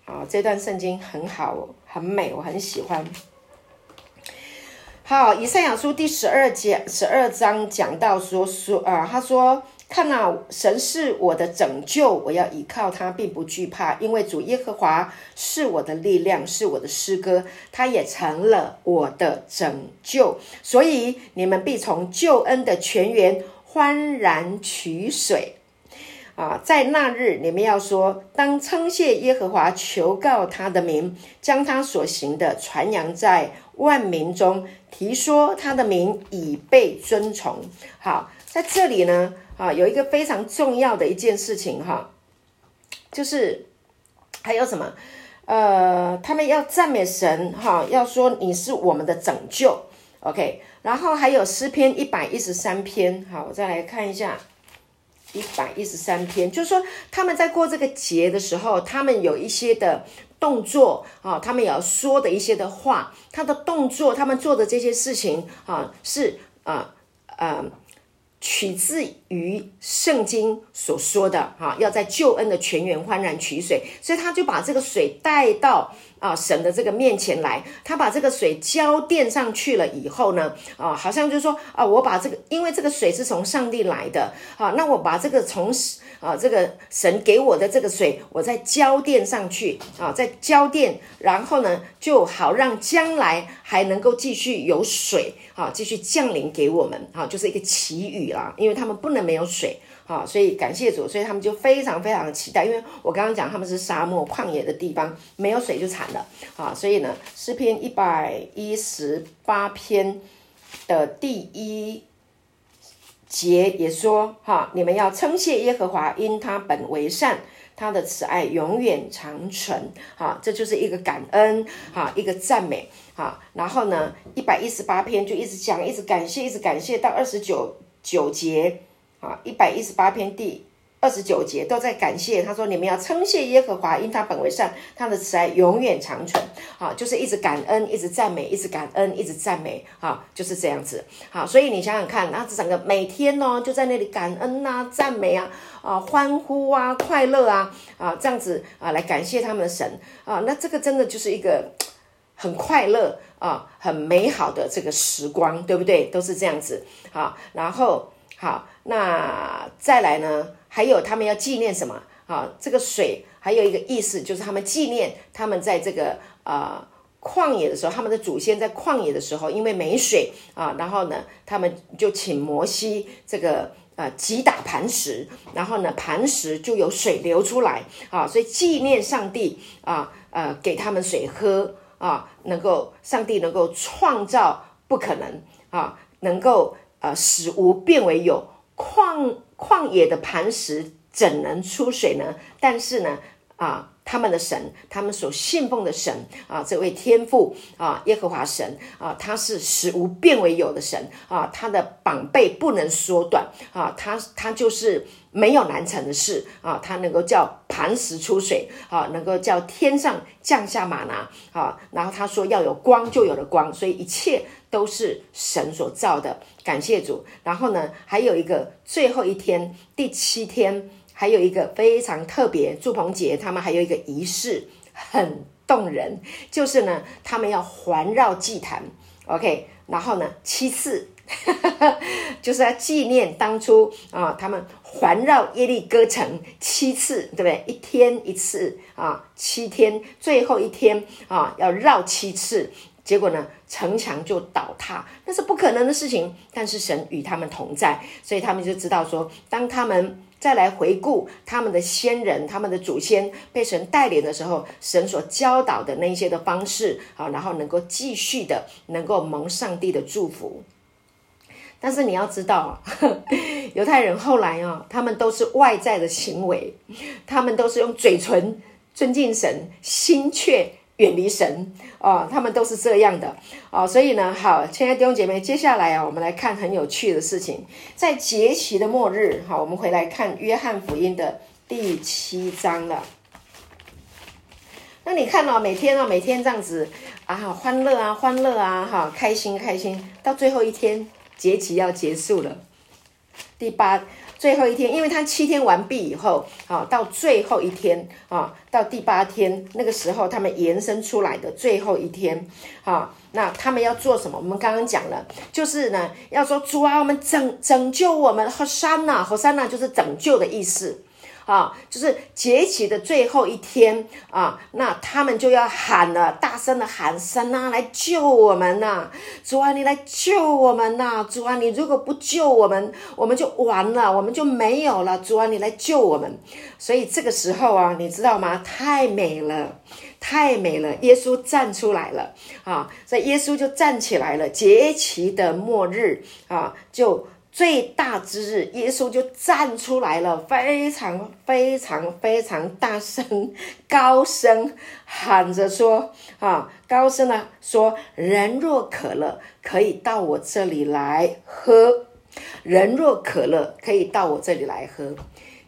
[0.05, 3.05] 啊，这段圣经很好，很美，我很喜欢。
[5.09, 20.37] 好，以赛亚书第十二节十二章讲到说说啊，他说：“看呐，神是我的拯救，我要依靠他，并不惧怕，因为主耶和华是我的力量，是我的诗歌，他也成了我的拯救。
[20.61, 25.55] 所以你们必从救恩的泉源欢然取水
[26.35, 26.61] 啊！
[26.63, 37.61] 在那日，你们要说：当称谢耶和华，求告他的名，将他所行的传扬在万民中。”提说他的名已被尊崇。
[37.99, 42.09] 好，在这里呢，啊，有一个非常重要的一件事情哈，
[43.11, 43.67] 就是
[44.41, 44.91] 还有什么？
[45.45, 49.79] 呃，他们要赞美神哈，要说你是我们的拯救。
[50.21, 53.23] OK，然后还有诗篇一百一十三篇。
[53.31, 54.39] 好，我再来看一下
[55.33, 60.03] 一百一十三篇，就是说他们在过这个节的时候，他们有一些的。
[60.39, 66.93] 动作啊，他们也要说的一些的话，他的动作，他们做的这些事情啊，是啊
[67.37, 67.65] 啊。
[68.41, 85.73] 取自于圣经所说的哈，要在救恩的泉源欢然取水，所以他就把这个水带到啊神的这个面前来，他把这个水浇垫上去了以后呢，啊，好像就是说啊，我把这个，因为这个水是从上帝来的啊，那我把这个从
[86.21, 98.29] 啊这个神给我的这个水，我再浇垫上去啊，再浇垫，然后呢，就好让将来还能够继续有水啊，继续降临给我们啊，就是一个祈雨。
[98.29, 102.65] 啦，因为他们不能没有水，啊，所以感谢主，所以他们就非常非常的期待。
[102.65, 106.25] 因为我刚刚讲他们是沙漠旷野的地方，没有水就惨了，
[106.57, 110.19] 啊，所以呢，诗篇一百一十八篇
[110.87, 112.03] 的第一
[113.27, 117.37] 节也说，哈，你们要称谢耶和华，因他本为善，
[117.75, 127.75] 他的慈爱永远长存，哈，这就是一个感恩，哈，一个赞美，哈，然后呢，一百一十八篇就一直讲，一直感谢，一直感谢到二十九。
[128.01, 128.81] 九节
[129.19, 130.65] 啊，一百一十八篇第
[131.01, 132.43] 二十九节都在感谢。
[132.43, 136.43] 他说：“你们要称谢耶和华，因他本为善，他的慈爱永远长存。”
[136.77, 139.85] 啊，就是一直感恩，一直赞美，一直感恩，一直赞美。
[139.99, 141.03] 啊，就是这样子。
[141.29, 145.49] 好，所以你想想看，那整个每天呢，就在那里感恩呐、赞美啊、
[145.81, 150.43] 啊欢呼啊、快乐啊啊这样子啊来感谢他们的神啊。
[150.45, 151.71] 那这个真的就是一个
[152.35, 156.05] 很快乐啊、很美好的这个时光，对不对？
[156.05, 156.85] 都是这样子。
[157.11, 160.47] 好，然后好，那再来呢？
[160.67, 162.01] 还有他们要纪念什么？
[162.25, 166.83] 啊，这个水还有一个意思，就是他们纪念他们在这个呃
[167.21, 186.75] 旷野的时候，他们的祖先在旷野的时候，因为没水啊，然后呢，他们就请摩西这个呃击打磐石，然后呢，磐石就有水流出来啊，所以纪念上帝啊，呃，给他们水喝啊，能够上帝能够创造不可能啊，能够。
[187.01, 188.45] 呃，使无变为有，
[188.79, 192.35] 旷旷野的磐石怎能出水呢？
[192.61, 193.19] 但是呢，
[193.57, 196.11] 啊，他们的神，他们所信奉的神
[196.47, 214.43] 啊，这位天父啊，耶和华神啊，他是使无变为有的神啊，他的膀背不能缩短啊，他他就是没有难成的事啊，他能够叫磐石出水啊，能够叫天上降下马拿啊，然后他说要有光，就有了光，所以一切。
[214.71, 217.25] 都是神所造的，感谢主。
[217.43, 228.81] 然后呢，还有一个最后一天，第七天，还有一个非常特别，祝棚节他们还有一个仪式，很动人，就是呢，他们要环绕祭坛
[229.25, 231.09] ，OK，然后呢，七次
[232.41, 237.65] 就是要纪念当初啊，他们环绕耶利哥城七次，对不对？
[237.67, 242.71] 一天一次啊，七天，最后一天啊，要绕七次。
[243.03, 246.33] 结果呢，城墙就倒塌，那是不可能的事情。
[246.53, 260.63] 但是神与他们同在，所以他们就知道说，当他们再来回顾他们的先人、他们的祖先被神带领的时候，神所教导的那些的方式啊，然后能够继续的能够蒙上帝的祝福。
[261.81, 262.81] 但是你要知道，
[263.75, 266.73] 犹太人后来啊，他们都是外在的行为，
[267.27, 268.61] 他们都是用嘴唇
[268.93, 270.71] 尊敬神，心却。
[270.99, 273.35] 远离神哦，他们都是这样的
[273.71, 281.39] 哦，所以呢，好，亲爱的弟兄姐妹，接下来啊，我们来看很有趣的事情，在节期的末日，好，我们回来看约翰福音的
[281.69, 283.01] 第七章了。
[285.05, 286.89] 那你看到每天啊，每天这样子
[287.25, 292.57] 啊，欢乐啊，欢乐啊，哈，开心开心，到最后一天节期要结束了，
[293.57, 294.03] 第八。
[294.39, 302.47] 最后一天，因为他七天完毕以后，啊，到最后一天，啊，到第八天那个时候，他们延伸出来的最后一天，
[302.85, 304.37] 啊，那他们要做什么？
[304.37, 311.03] 我们刚刚讲了，就是呢，要说主啊，我们拯拯救我们，和山呐，和山呐，就是拯救的意思。
[311.49, 319.09] 啊，就是节期的最后一天啊，那他们就要喊了，大声的喊声啊，来救我们呐！
[319.43, 321.25] 主啊，你来救我们呐！
[321.27, 325.17] 主啊，你如果不救我们，我们就完了，我们就没有了。
[325.17, 326.37] 主啊，你来救我们！
[326.77, 328.61] 所以这个时候啊，你知道吗？
[328.63, 329.79] 太美了，
[330.19, 330.95] 太美了！
[331.01, 332.31] 耶稣站出来了
[332.63, 334.47] 啊，所以耶稣就站起来了。
[334.47, 337.27] 节期的末日啊，就。
[337.51, 343.51] 最大之日，耶稣就站出来了，非常非常非常大声、
[343.87, 344.71] 高声
[345.03, 352.05] 喊着说：“啊，高声的说，人若渴了，可以到我这里来喝；
[352.63, 355.15] 人若渴了，可以到我这里来喝。”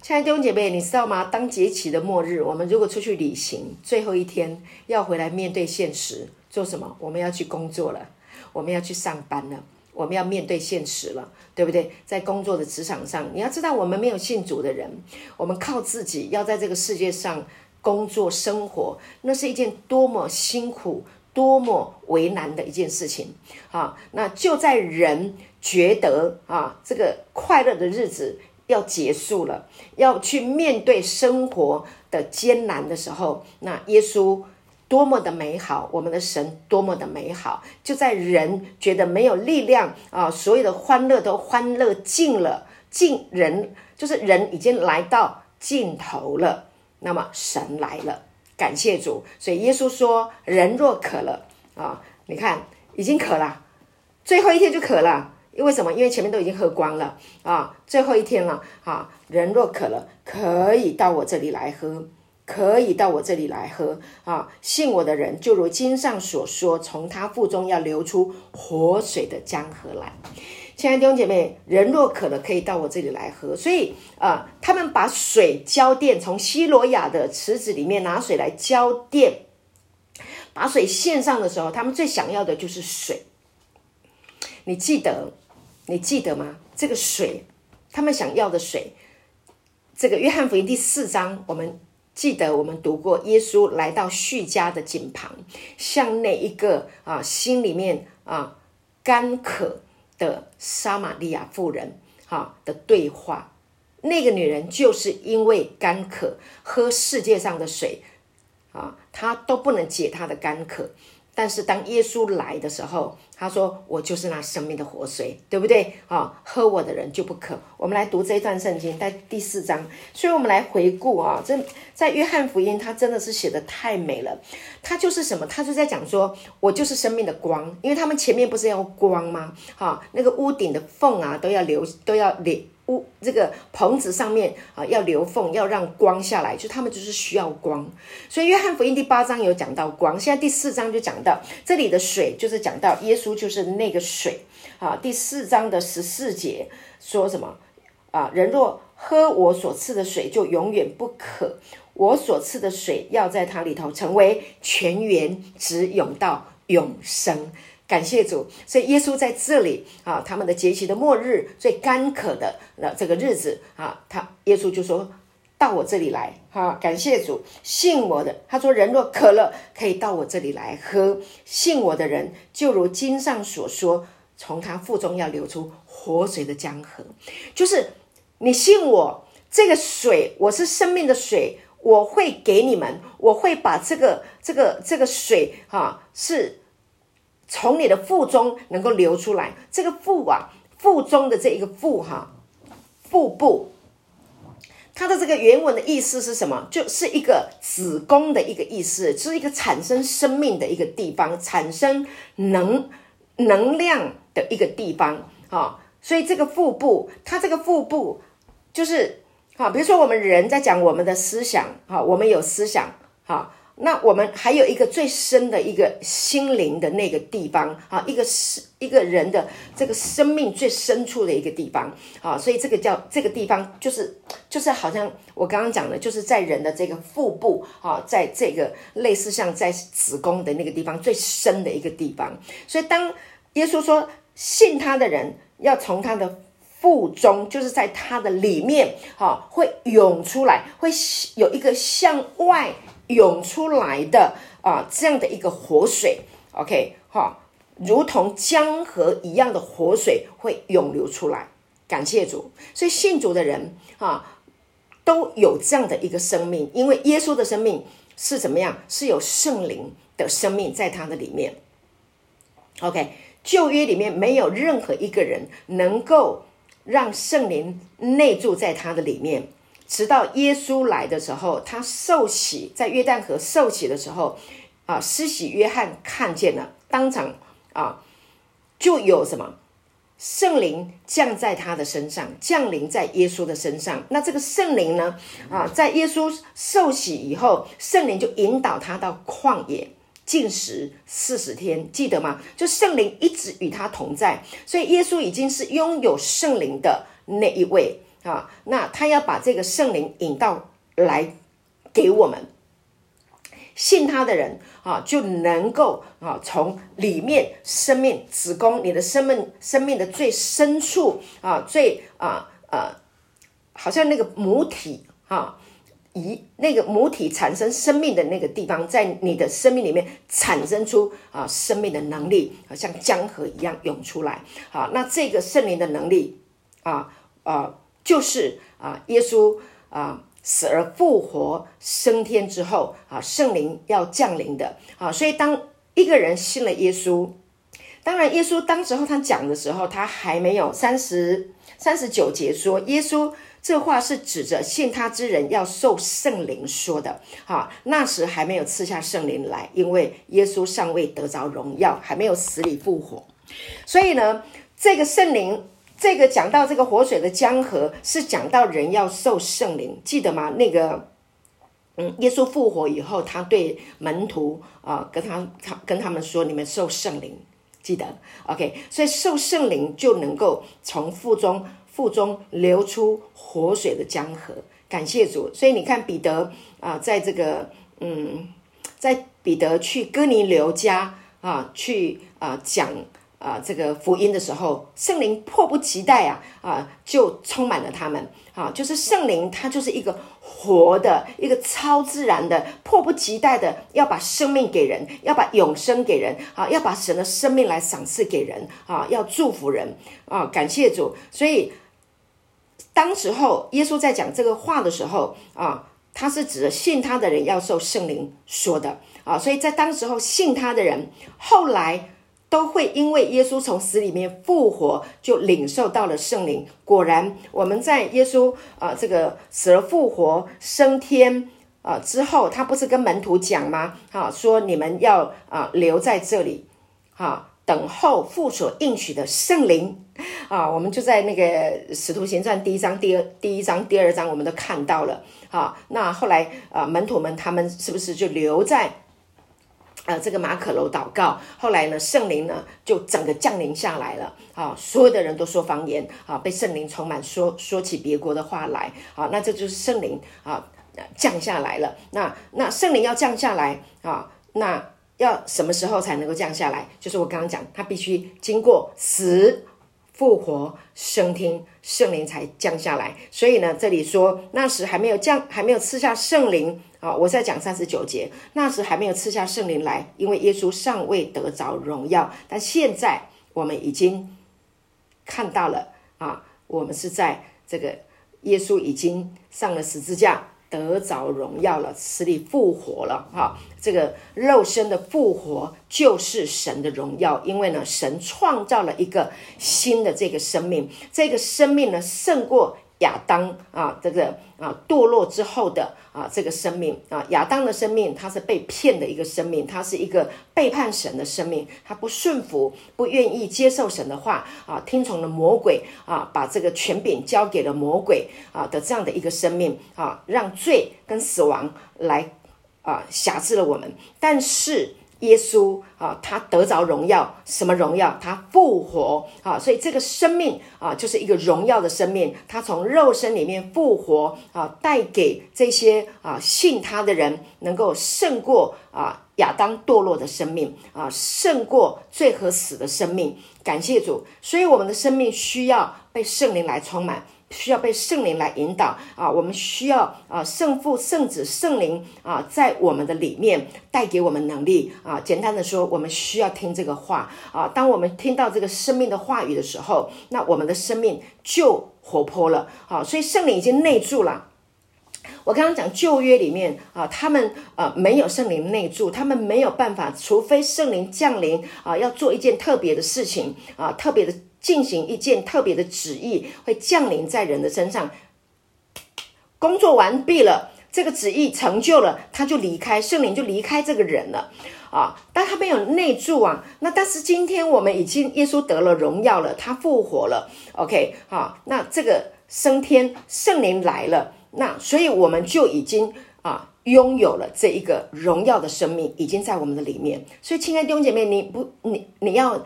[0.02, 1.26] 亲爱的弟兄姐妹，你知道吗？
[1.32, 6.96] 当节期的末日，我们如果出去旅行，最后一天要回来面对现实，做什么？
[7.00, 8.08] 我们要去工作了，
[8.54, 9.64] 我们要去上班了。
[9.94, 11.92] 我们要面对现实了，对不对？
[12.06, 14.90] 在工作的职场上，你要知道，我们没有信主的人，
[15.38, 17.46] 我们靠自己要在这个世界上
[17.82, 23.34] 工作生活，那是一件多么辛苦、多么为难的一件事情
[23.72, 23.98] 啊！
[24.12, 29.68] 那就在人觉得啊，这个快乐的日子要结束了，
[29.98, 34.42] 要去面对生活的艰难的时候，那耶稣。
[34.92, 46.66] 多么的美好，我们的神多么的美好，就在人觉得没有力量啊，所有的欢乐都欢乐尽了，尽人就是人已经来到尽头了，
[47.00, 48.24] 那么神来了，
[48.58, 49.24] 感谢主。
[49.40, 52.64] 所以耶稣说：“人若渴了啊，你看
[52.98, 53.62] 已经渴了，
[54.26, 55.94] 最后一天就渴了，因为什么？
[55.94, 62.10] 因为前面都已经喝光了啊，最后一天了啊，人若渴了，可以到我这里来喝。”
[62.54, 64.52] 可以到我这里来喝啊！
[64.62, 70.12] 信我的人，就如经上所说，从他腹中要流出活水的江河来。
[70.76, 73.56] 亲爱的弟兄姐妹，人若渴了，可以到我这里来喝。
[73.56, 79.46] 所以啊，他们把水浇电，从希罗亚的池子里面拿水来浇电，
[80.54, 83.24] 把水献上的时候，他们最想要的就是水。
[84.66, 85.32] 你记得，
[85.86, 86.58] 你记得吗？
[86.76, 87.46] 这个水，
[87.94, 88.92] 他们想要的水，
[89.96, 91.80] 这个约翰福音第四章，我们。
[92.22, 95.38] 记得我们读过，耶稣来到叙家的井旁，
[95.76, 98.60] 向那一个啊心里面啊
[99.02, 99.80] 干渴
[100.20, 103.52] 的撒玛利亚妇人哈的对话。
[104.04, 108.04] 那个女人就是因为干渴，喝世界上的水
[108.72, 110.92] 啊，她都不能解她的干渴。
[111.34, 115.94] 但是当耶稣来的时候，他说：“我就是那生命的活水，对不对？
[116.08, 119.84] 啊，喝我的人就不渴。”我们来读这一段圣经，在第四章。
[120.14, 121.58] 所以我们来回顾啊，这
[121.94, 124.40] 在约翰福音，他真的是写的太美了。
[124.84, 125.46] 他就是什么？
[125.48, 129.54] 他就在讲说：“我就是生命的光。”因为他们前面不是要光吗？
[129.76, 132.58] 哈，那个屋顶的缝啊，都要留，都要留。
[132.92, 137.90] 屋这个棚子上面啊，要留缝，要让光下来，就他们就是需要光。
[138.28, 144.42] 所以约翰福音第八章有讲到光，现在第四章就讲到这里的水，就是讲到耶稣就是那个水
[144.80, 144.98] 啊。
[145.02, 146.68] 第四章的十四节
[147.00, 147.58] 说什么
[148.12, 148.30] 啊？
[148.34, 151.58] 人若喝我所赐的水，就永远不渴。
[151.94, 157.52] 我所赐的水要在它里头成为泉源，直涌到永生。
[157.92, 165.12] 感谢主，所以耶稣在这里啊，他们的节期的末日最干渴的那这个日子啊，他耶稣就说
[165.58, 177.04] 到我这里来哈，感谢主，信我的，他说人若渴了，可以到我这里来喝，信我的人就如经上所说，从他腹中要流出活水的江河。
[177.54, 177.90] 就是
[178.38, 186.61] 你信我，这个水我是生命的水，我会给你们，我会把这个这个这个水哈，是
[187.52, 189.52] 从你的腹中能够流出来。
[189.70, 192.32] 这个腹啊，腹中的这一个腹哈，
[193.04, 193.74] 腹部。
[194.96, 196.70] 它的这个原文的意思是什么？
[196.72, 202.90] 就是一个子宫的一个意思，是一个产生生命的一个地方，产生能
[203.36, 205.78] 能量的一个地方啊。
[206.02, 208.22] 所以这个腹部，它这个腹部
[208.72, 209.24] 就是
[209.58, 212.96] 啊，比如说我们人在讲我们的思想啊，我们有思想
[213.28, 213.54] 啊。
[213.84, 232.38] 那我们还有一个最深的一个心灵的那个地方啊，一个是一个人的这个生命最深处的一个地方啊，所以这个叫这个地方就是就是好像我刚刚讲的，就是在人的这个腹部啊，在这个类似像在子宫的那个地方最深的一个地方。
[232.68, 233.12] 所以当
[233.54, 236.40] 耶稣说信他的人要从他的
[236.80, 240.92] 腹中，就是在他的里面哈，会涌出来，会
[241.36, 242.72] 有一个向外。
[243.14, 246.22] 涌出来的啊，这样的一个活水
[246.54, 247.38] ，OK 哈，
[247.76, 251.48] 如同江河一样的活水会涌流出来。
[251.88, 254.38] 感谢主，所以信主的人啊，
[255.04, 257.84] 都有这样的一个生命，因为耶稣的生命
[258.16, 258.78] 是怎么样？
[258.88, 261.56] 是有圣灵的生命在他的里面。
[262.80, 263.12] OK，
[263.44, 266.44] 旧约里面没有任何一个人能够
[266.86, 269.50] 让圣灵内住在他的里面。
[269.92, 274.40] 直到耶稣来的时候，他受洗在约旦河受洗的时候，
[274.86, 277.36] 啊，施洗约翰看见了，当场
[277.74, 278.02] 啊，
[278.80, 279.56] 就有什么
[280.18, 284.02] 圣灵降在他的身上，降临在耶稣的身上。
[284.08, 285.18] 那这个圣灵呢，
[285.50, 289.90] 啊，在耶稣受洗以后，圣灵就引导他到旷野
[290.26, 292.40] 进食四十天，记得吗？
[292.56, 298.00] 就圣灵一直与他同在，所以耶稣已经是拥有圣灵的那一位。
[298.24, 301.34] 啊，那他要把这个圣灵引到来
[301.92, 302.46] 给我们
[303.74, 312.94] 信他的人啊，就能够啊从里面生命子宫，你的生命生命的最深处啊，最啊呃，
[313.74, 315.58] 好像那个母体啊，
[316.14, 324.44] 以那个母体产生生命的那个地方，在你的生命里面产生出啊生命的能力，好像江河一样涌出来。
[324.70, 326.40] 好，那这个圣灵的能力
[326.84, 327.12] 啊
[327.42, 327.78] 啊。
[328.04, 329.58] 就是啊，耶稣
[329.90, 335.62] 啊死而复活升天之后啊，圣灵要降临的啊，所以当
[335.94, 337.30] 一个人信了耶稣，
[338.04, 343.32] 当然耶稣当时候他讲的时候，他还没有三十三十九节说，耶稣
[343.62, 347.22] 这话是指着信他之人要受圣灵说的。
[347.46, 353.24] 哈，那时还没有赐下圣灵来，因为耶稣尚未得着荣耀，还没有死里复活，
[353.86, 354.42] 所以呢，
[354.76, 355.64] 这个圣灵。
[356.02, 360.50] 这个讲到这个活水的江河，是讲到人要受圣灵，记得吗？
[360.58, 361.12] 那个，
[361.96, 367.38] 嗯，耶稣复活以后，他对门徒啊，跟他他跟他们说：“你们受圣灵，
[367.84, 374.56] 记得，OK。”所以受圣灵就能够从腹中腹中流出活水的江河。
[374.90, 375.54] 感谢主。
[375.54, 378.48] 所以你看彼得啊，在这个嗯，
[378.98, 382.90] 在彼得去哥尼流家啊，去啊讲。
[383.42, 401.16] 啊，这个福音的时候，圣灵迫不及待啊啊，就充满了他们啊，就是圣灵，它就是一个活的，一个超自然的，迫不及待的要把生命给人，要把永生给人啊，要把神的生命来赏赐给人啊，要祝福人啊，感谢主。
[401.32, 401.74] 所以
[402.94, 412.10] 当时候耶稣在讲这个话的时候啊，他是指信他的人要受圣灵说的啊，所以在当时候信他的人后来。
[412.52, 416.68] 都会因为耶稣从死里面复活，就领受到了圣灵。
[416.84, 421.50] 果然，我们在耶稣啊这个死而复活升天
[421.82, 423.94] 啊之后，他不是跟门徒讲吗？
[424.12, 426.66] 哈，说你们要啊留在这里，
[427.14, 430.04] 哈，等候父所应许的圣灵
[430.50, 430.70] 啊。
[430.70, 435.24] 我们就在那个使徒行传第一章、第二第一章、第二章，我们都看到了。
[435.50, 438.92] 哈，那后来啊门徒们他们是不是就留在？
[440.12, 450.68] 呃，这个马可楼祷告，后来呢，圣灵呢就整个降临下来了，啊，所有的人都说方言，啊，被圣灵充满，说说起别国的话来，啊，那这就是圣灵啊
[451.16, 451.96] 降下来了。
[452.12, 454.86] 那那圣灵要降下来啊，那
[455.16, 456.90] 要什么时候才能够降下来？
[457.00, 459.64] 就是我刚刚讲，他必须经过死、
[460.12, 463.16] 复活、升天，圣灵才降下来。
[463.32, 466.82] 所以呢，这里说那时还没有降，还没有赐下圣灵。
[467.02, 472.32] 啊，我在讲三十九节，那时还没有赐下圣灵来，因为耶稣尚未得着荣耀。
[472.48, 474.38] 但现在我们已经
[475.26, 478.00] 看到了啊，我们是在这个
[478.44, 480.48] 耶稣已经上了十字架。
[480.72, 483.58] 得着荣耀了，死里复活了，哈！
[483.82, 492.78] 这个肉身的复活就是神的荣耀，因为呢，神创造了一个新的这个生命，这个生命呢胜过。
[493.02, 512.32] 亚当啊，这个啊堕落之后的啊这个生命啊，亚当的生命，他是被骗的一个生命，他是一个背叛神的生命，他不顺服，不愿意接受神的话啊，听从了魔鬼啊，把这个权柄交给了魔鬼啊的这样的一个生命啊，让罪跟死亡来
[512.82, 514.96] 啊辖制了我们，但是。
[515.22, 518.18] 耶稣啊，他得着荣耀，什么荣耀？
[518.22, 522.36] 他复活啊，所以这个生命啊，就是一个荣耀的生命。
[522.48, 533.38] 他从肉身里面复活啊，带给这些啊信他的人，能够胜过啊亚当堕落的生命啊，胜过罪和死的生命。
[533.64, 537.24] 感谢主，所以我们的生命需要被圣灵来充满。
[537.52, 539.30] 需要被圣灵来引导啊！
[539.30, 545.20] 我们需要啊，圣父、圣子、圣灵啊，在我们的里面带给我们能力啊。
[545.20, 547.68] 简单的说，我们需要听这个话啊。
[547.68, 553.04] 当我们听到这个生命的话语的时候，那我们的生命就活泼了啊。
[553.04, 554.48] 所以圣灵已经内住了。
[555.44, 564.34] 我刚刚讲旧约里面啊，他们呃没有圣灵内住，他们没有办法，除非圣灵降临啊，要做一件特别的事情啊，特别的。
[564.62, 568.12] 进行一件特别的旨意，会降临在人的身上。
[569.58, 574.52] 工作完毕了，这个旨意成就了，他就离开，圣灵就离开这个人了
[574.92, 575.16] 啊！
[575.34, 576.64] 但他没有内住啊。
[576.80, 580.50] 那但是今天我们已经耶稣得了荣耀了，他复活了。
[580.74, 590.26] OK，好，那这个升天圣灵来了，那所以我们就已经啊拥有了这一个荣耀的生命，已经在我们的里面。
[590.42, 592.64] 所以，亲爱的弟兄姐妹，你不，你你要。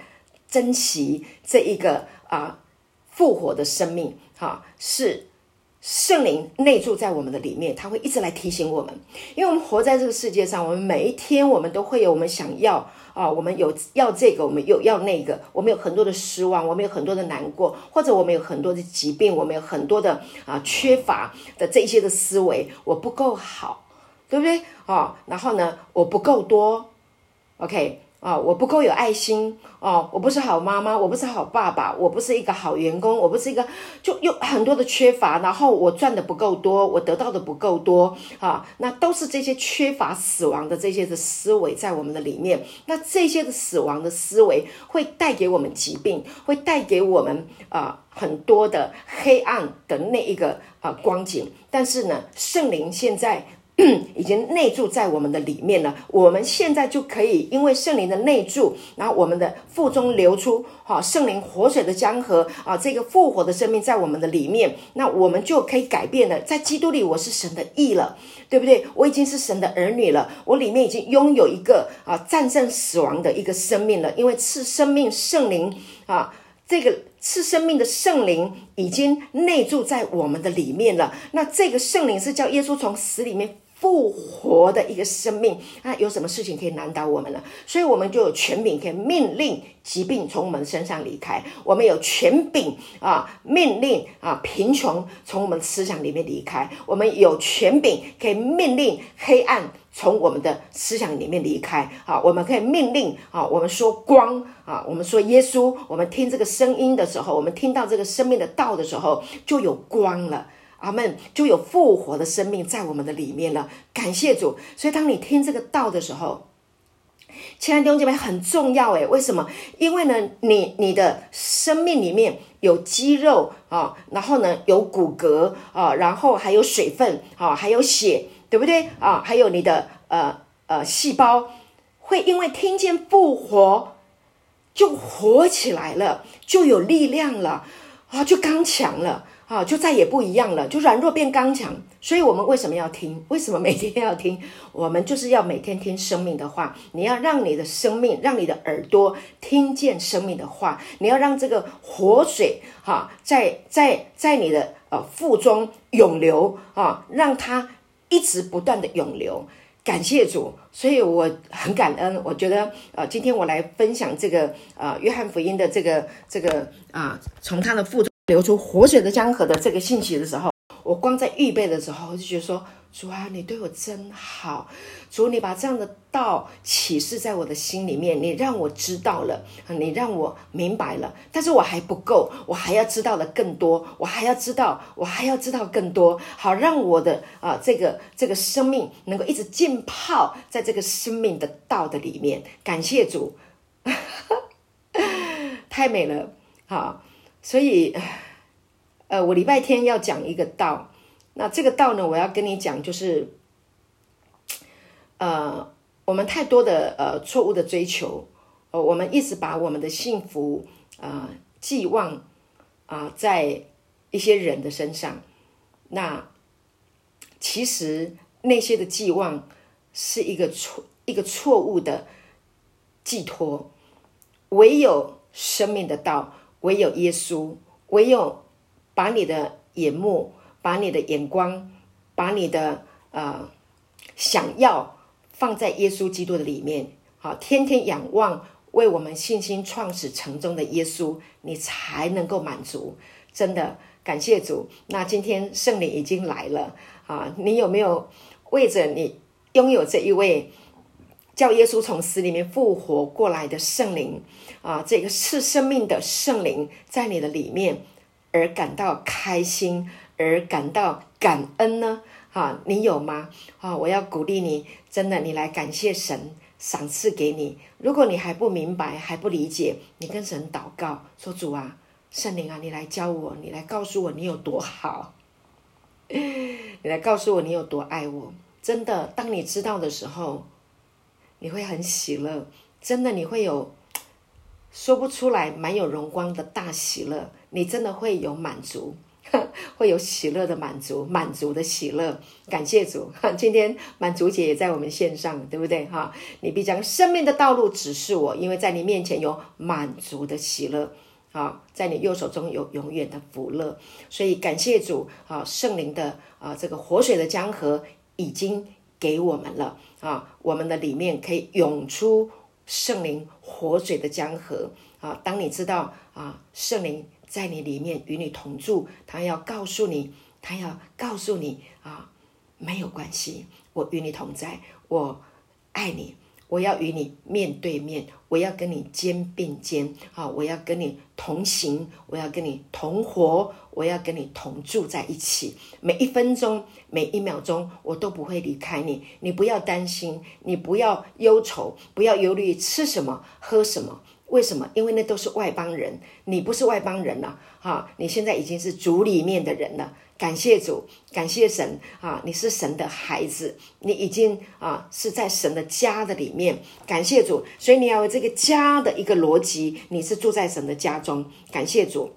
[0.50, 2.60] 珍惜这一个啊
[3.10, 5.28] 复活的生命，哈，是
[5.82, 9.00] 圣灵内住在我们的里面，他会一直来提醒我们，
[9.36, 23.86] 因为我们活在这个世界上，我们每一天我们都会有我们想要啊，我们有要这个，我们有要那个，我们有很多的失望，我们有很多的难过，或者我们有很多的疾病，我们有很多的啊缺乏的这些的思维，我不够好，
[24.28, 25.16] 对不对啊？
[25.28, 26.90] 然后呢，我不够多
[27.58, 28.02] ，OK。
[28.26, 33.64] 啊，我不够有爱心哦，我不是好妈妈，我不是好爸爸，我不是一个好员工，我不是一个，
[34.02, 53.46] 就有很多的缺乏，然后我赚的不够多，我得到的不够多啊，那都是这些缺乏死亡的这些的思维在我们的里面，那这些的死亡的思维会带给我们疾病，会带给我们啊很多的黑暗的那一个啊光景，但是呢，圣灵现在。
[54.16, 66.40] 已经内住在我们的里面了，我们现在就可以因为圣灵的内住，然后我们的腹中流出哈圣灵活水的江河啊，这个复活的生命在我们的里面，那我们就可以改变了。
[66.40, 68.18] 在基督里，我是神的义了，
[68.50, 68.86] 对不对？
[68.94, 76.34] 我已经是神的儿女了，我里面已经拥有一个啊战胜死亡的一个生命了，因为赐生命圣灵啊，
[76.66, 81.14] 这个赐生命的圣灵已经内住在我们的里面了。
[81.34, 83.58] 那这个圣灵是叫耶稣从死里面。
[83.76, 87.44] 复活的一个生命，那有什么事情可以难倒我们呢？
[87.68, 101.92] 所以，我们就有权柄可以命令疾病从我们身上离开；我们有权柄啊，命令啊贫穷从我们思想里面离开；我们有权柄可以命令黑暗从我们的思想里面离开。
[102.06, 110.48] 啊，我们可以命令啊，我们说光啊，我们说耶稣，我们听这个声音的时候，我们听到这个生命的道的时候，就有光了。
[110.80, 113.70] 阿门，就有复活的生命在我们的里面了。
[113.94, 114.58] 感谢主。
[114.76, 116.48] 所以，当你听这个道的时候，
[117.60, 119.50] 亲爱的弟兄姐妹很重要诶，为什么？
[119.78, 129.22] 因为呢，你你的生命里面有肌肉啊，然后呢有骨骼啊，然后还有水分啊，还有血，对不对啊？
[129.26, 131.50] 还有你的呃呃细胞，
[132.00, 133.96] 会因为听见复活
[134.74, 137.66] 就活起来了，就有力量了
[138.12, 139.26] 啊，就刚强了。
[139.48, 141.76] 啊，就再也不一样了，就软弱变刚强。
[142.02, 143.24] 所以，我们为什么要听？
[143.30, 144.40] 为什么每天要听？
[144.72, 146.76] 我们就是要每天听生命的话。
[146.94, 150.82] 你要让你的生命，让你的耳朵听见生命的话。
[151.00, 157.70] 你要让这个活水，哈，在在在你的呃腹中涌流啊，让它
[158.10, 159.46] 一直不断的涌流。
[159.84, 162.20] 感谢主，所以我很感恩。
[162.24, 168.15] 我觉得，呃，今天我来分享这个呃约翰福音的这个这个啊，从他的腹中。
[168.28, 170.52] 流出活水的江河的这个信息的时候，
[170.84, 172.66] 我光在预备的时候，我就觉得说。
[172.98, 174.70] 主啊，你对我真好。
[175.12, 181.14] 主，你把这样的道启示在我的心里面，你让我知道了，你让我明白了。
[181.30, 192.44] 但是我还不够，我还要知道的更多，我还要知道，我还要知道更多，好让我的啊这个这个生命能够一直浸泡在这个生命的道的里面。
[192.64, 193.36] 感谢主，
[195.70, 196.32] 太美了。
[196.68, 197.04] 好，
[197.46, 197.96] 所以
[199.08, 200.92] 呃，我礼拜天要讲一个道。
[201.36, 203.30] 那这个道呢，我要跟你讲，就是，
[205.20, 205.72] 呃，
[206.06, 208.28] 我们太多的呃错误的追求，
[208.72, 210.66] 呃，我们一直把我们的幸福
[211.00, 211.30] 啊
[211.62, 212.26] 寄望
[212.88, 213.62] 啊在
[214.10, 215.22] 一些人的身上，
[215.90, 216.28] 那
[217.40, 219.48] 其实那些的寄望
[219.94, 222.08] 是一个错一个错误的
[223.04, 223.70] 寄托，
[224.50, 226.34] 唯有生命的道，
[226.66, 227.56] 唯有耶稣，
[227.90, 228.44] 唯有
[228.94, 230.34] 把你的眼目。
[230.66, 231.70] 把你的眼光，
[232.16, 233.48] 把你的呃
[234.16, 234.98] 想要
[235.30, 236.88] 放在耶稣基督的里面，
[237.20, 242.98] 好，天天仰望为我们信心创始成终的耶稣，你才能够满足。
[243.32, 244.68] 真的感谢主。
[244.88, 248.10] 那今天圣灵已经来了啊，你有没有
[248.50, 249.20] 为着你
[249.54, 250.50] 拥有这一位
[251.36, 254.22] 叫耶稣从死里面复活过来的圣灵
[254.62, 257.82] 啊，这个是生命的圣灵在你的里面
[258.32, 259.90] 而感到开心？
[260.18, 262.02] 而感到感恩呢？
[262.32, 263.30] 哈，你有吗？
[263.60, 267.58] 啊，我要鼓励你，真的，你来感谢神赏赐给你。
[267.80, 271.76] 如果你还不明白，还不理解，你跟神祷告，说主啊，
[272.12, 275.14] 圣灵啊，你来教我，你来告诉我你有多好，
[276.08, 278.32] 你来告诉我你有多爱我。
[278.62, 280.46] 真的，当你知道的时候，
[281.40, 282.48] 你会很喜乐。
[282.82, 283.74] 真的，你会有
[284.72, 287.32] 说不出来、蛮有荣光的大喜乐。
[287.50, 288.96] 你真的会有满足。
[289.76, 293.12] 会有喜乐的满足，满足的喜乐，感谢主。
[293.36, 295.84] 今天满足姐也在我们线上，对不对？
[295.88, 300.94] 哈，你必将生命的道路指示我，因为在你面前有满足的喜乐，
[301.32, 303.76] 啊，在你右手中有永远的福乐。
[304.12, 307.84] 所以感谢主，啊，圣灵的啊这个活水的江河
[308.18, 308.68] 已经
[309.06, 312.32] 给我们了，啊，我们的里面可以涌出
[312.66, 317.06] 圣灵活水的江河，啊，当你知道啊圣灵。
[317.28, 322.10] 在你里面与你同住，他要告诉你，他要告诉你啊，
[322.60, 325.20] 没有关系，我与你同在，我
[325.74, 326.16] 爱你，
[326.48, 344.02] 我要与你面对面，我要跟你肩并肩啊，我要跟你同行，我要跟你同活，我要跟你同住在一起，每一分钟，每一秒钟，我都不会离开你，你不要担心，你不要忧愁，不要忧虑吃什么，喝什么。
[344.28, 344.68] 为什么？
[344.74, 347.92] 因为那都是外邦人，你不是外邦人了，哈！
[347.98, 349.94] 你现在已经是主里面的人了。
[350.18, 352.22] 感谢主，感谢神啊！
[352.24, 356.60] 你是神的孩子，你已经啊是在神的家的里面。
[356.88, 361.26] 感谢主，所以你要有这个家的一个逻辑，你是住在神的家中。
[361.52, 362.12] 感谢主。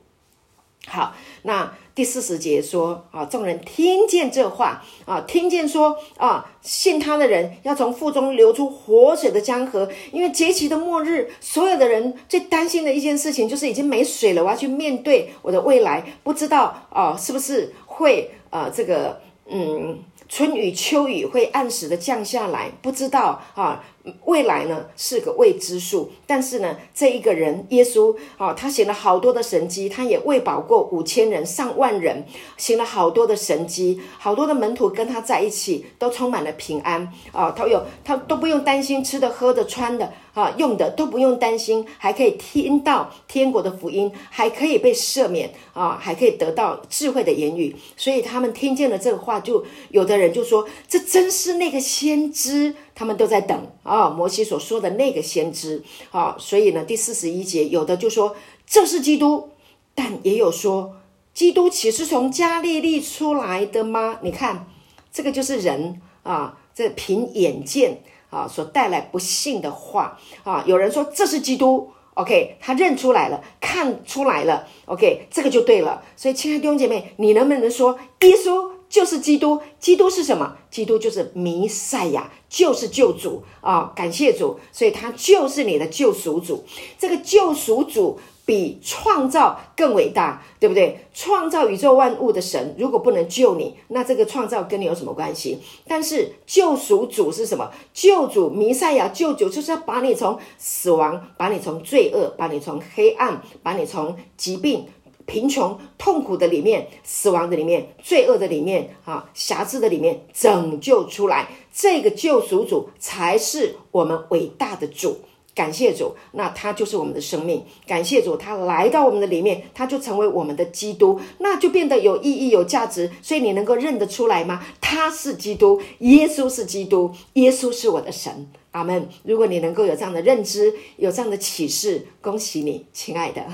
[0.86, 9.90] 好，那第四十节说啊，众人听见这话啊，听见说啊，信他的人要从腹中流出活水的江河。
[10.12, 19.98] 因为节期的末日，所有的人最担心的一件事情就是已经没水了，我要去面对我的未来，不知道哦，是不是会呃这个嗯。
[20.30, 23.82] 春雨秋雨会按时的降下来，不知道啊，
[24.26, 26.12] 未来呢是个未知数。
[26.26, 32.26] 但是呢，这一个人耶稣啊，他行了好多的神迹，他也喂饱过五千人、上万人，
[32.58, 37.50] 行了好多的神迹，好多的门徒跟他在一起，都充满了平安啊。
[37.52, 40.12] 他有他都不用担心吃的、喝的、穿的。
[40.38, 47.74] 啊，用的都不用担心，还可以听到天国的福音，还可以被赦免啊，还可以得到智慧的言语。
[47.96, 55.82] 所以他们听见了这个话，就有的人就说：“这真是那个先知。”他们都在等啊，摩西所说的那个先知
[56.12, 56.36] 啊。
[56.38, 59.48] 所以呢，第四十一节有的就说这是基督，
[59.96, 60.94] 但也有说
[61.34, 64.20] 基督岂是从加利利出来的吗？
[64.22, 64.68] 你看，
[65.12, 68.02] 这个就是人啊，这凭眼见。
[68.30, 76.02] 啊，所带来不幸的话啊，有人说这是基督，OK，他认出来了，看出来了，OK，这个就对了。
[76.16, 79.60] 所以，亲爱的弟兄姐妹，你能不能说耶稣就是基督？
[79.78, 80.56] 基督是什么？
[80.70, 83.92] 基督就是弥赛亚，就是救主啊！
[83.94, 86.64] 感谢主，所以他就是你的救赎主。
[86.98, 88.18] 这个救赎主。
[88.48, 90.98] 比创造更伟大，对不对？
[91.12, 95.58] 创造宇宙万物的神，如果不能救你，那这个创造跟你有什么关系？
[95.86, 97.70] 但是救赎主是什么？
[97.92, 104.86] 救主弥赛亚，救主就是要把你从死亡，把你从罪恶，把你从黑暗，把你从疾病
[105.26, 111.50] 贫穷、痛苦的里面、死亡的里面、罪恶的里面啊、瑕疵的里面拯救出来。
[111.70, 115.18] 这个救赎主才是我们伟大的主。
[115.58, 117.64] 感谢主，那他就是我们的生命。
[117.84, 123.10] 感谢主，他来到我们的里面，他就成为我们的基督，那就变得有意义、有价值。
[123.20, 124.64] 所以你能够认得出来吗？
[124.80, 128.48] 他是基督，耶稣是基督，耶稣是我的神。
[128.70, 129.08] 阿门。
[129.24, 133.44] 如果你能够有这样的认知，有这样的启示，恭喜你，亲爱的，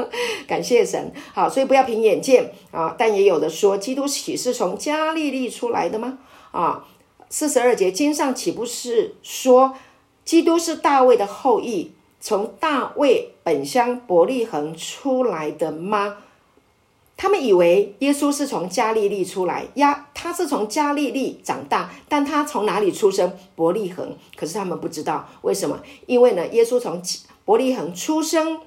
[0.46, 1.10] 感谢神。
[1.32, 2.94] 好，所以不要凭眼见啊。
[2.98, 6.18] 但也有的说，基督启示从加利利出来的吗？
[6.50, 6.84] 啊，
[7.30, 9.74] 四十二节经上岂不是说？
[10.24, 16.16] 基督是大卫的后裔，从大卫本乡伯利恒出来的吗？
[17.16, 23.32] 他们以为耶稣是从加利利出来呀，他是从加利利长大，但他从哪里出生？
[23.54, 24.16] 伯利恒。
[24.34, 25.78] 可是他们不知道为什么？
[26.06, 27.00] 因为呢，耶稣从
[27.44, 28.58] 伯利恒出生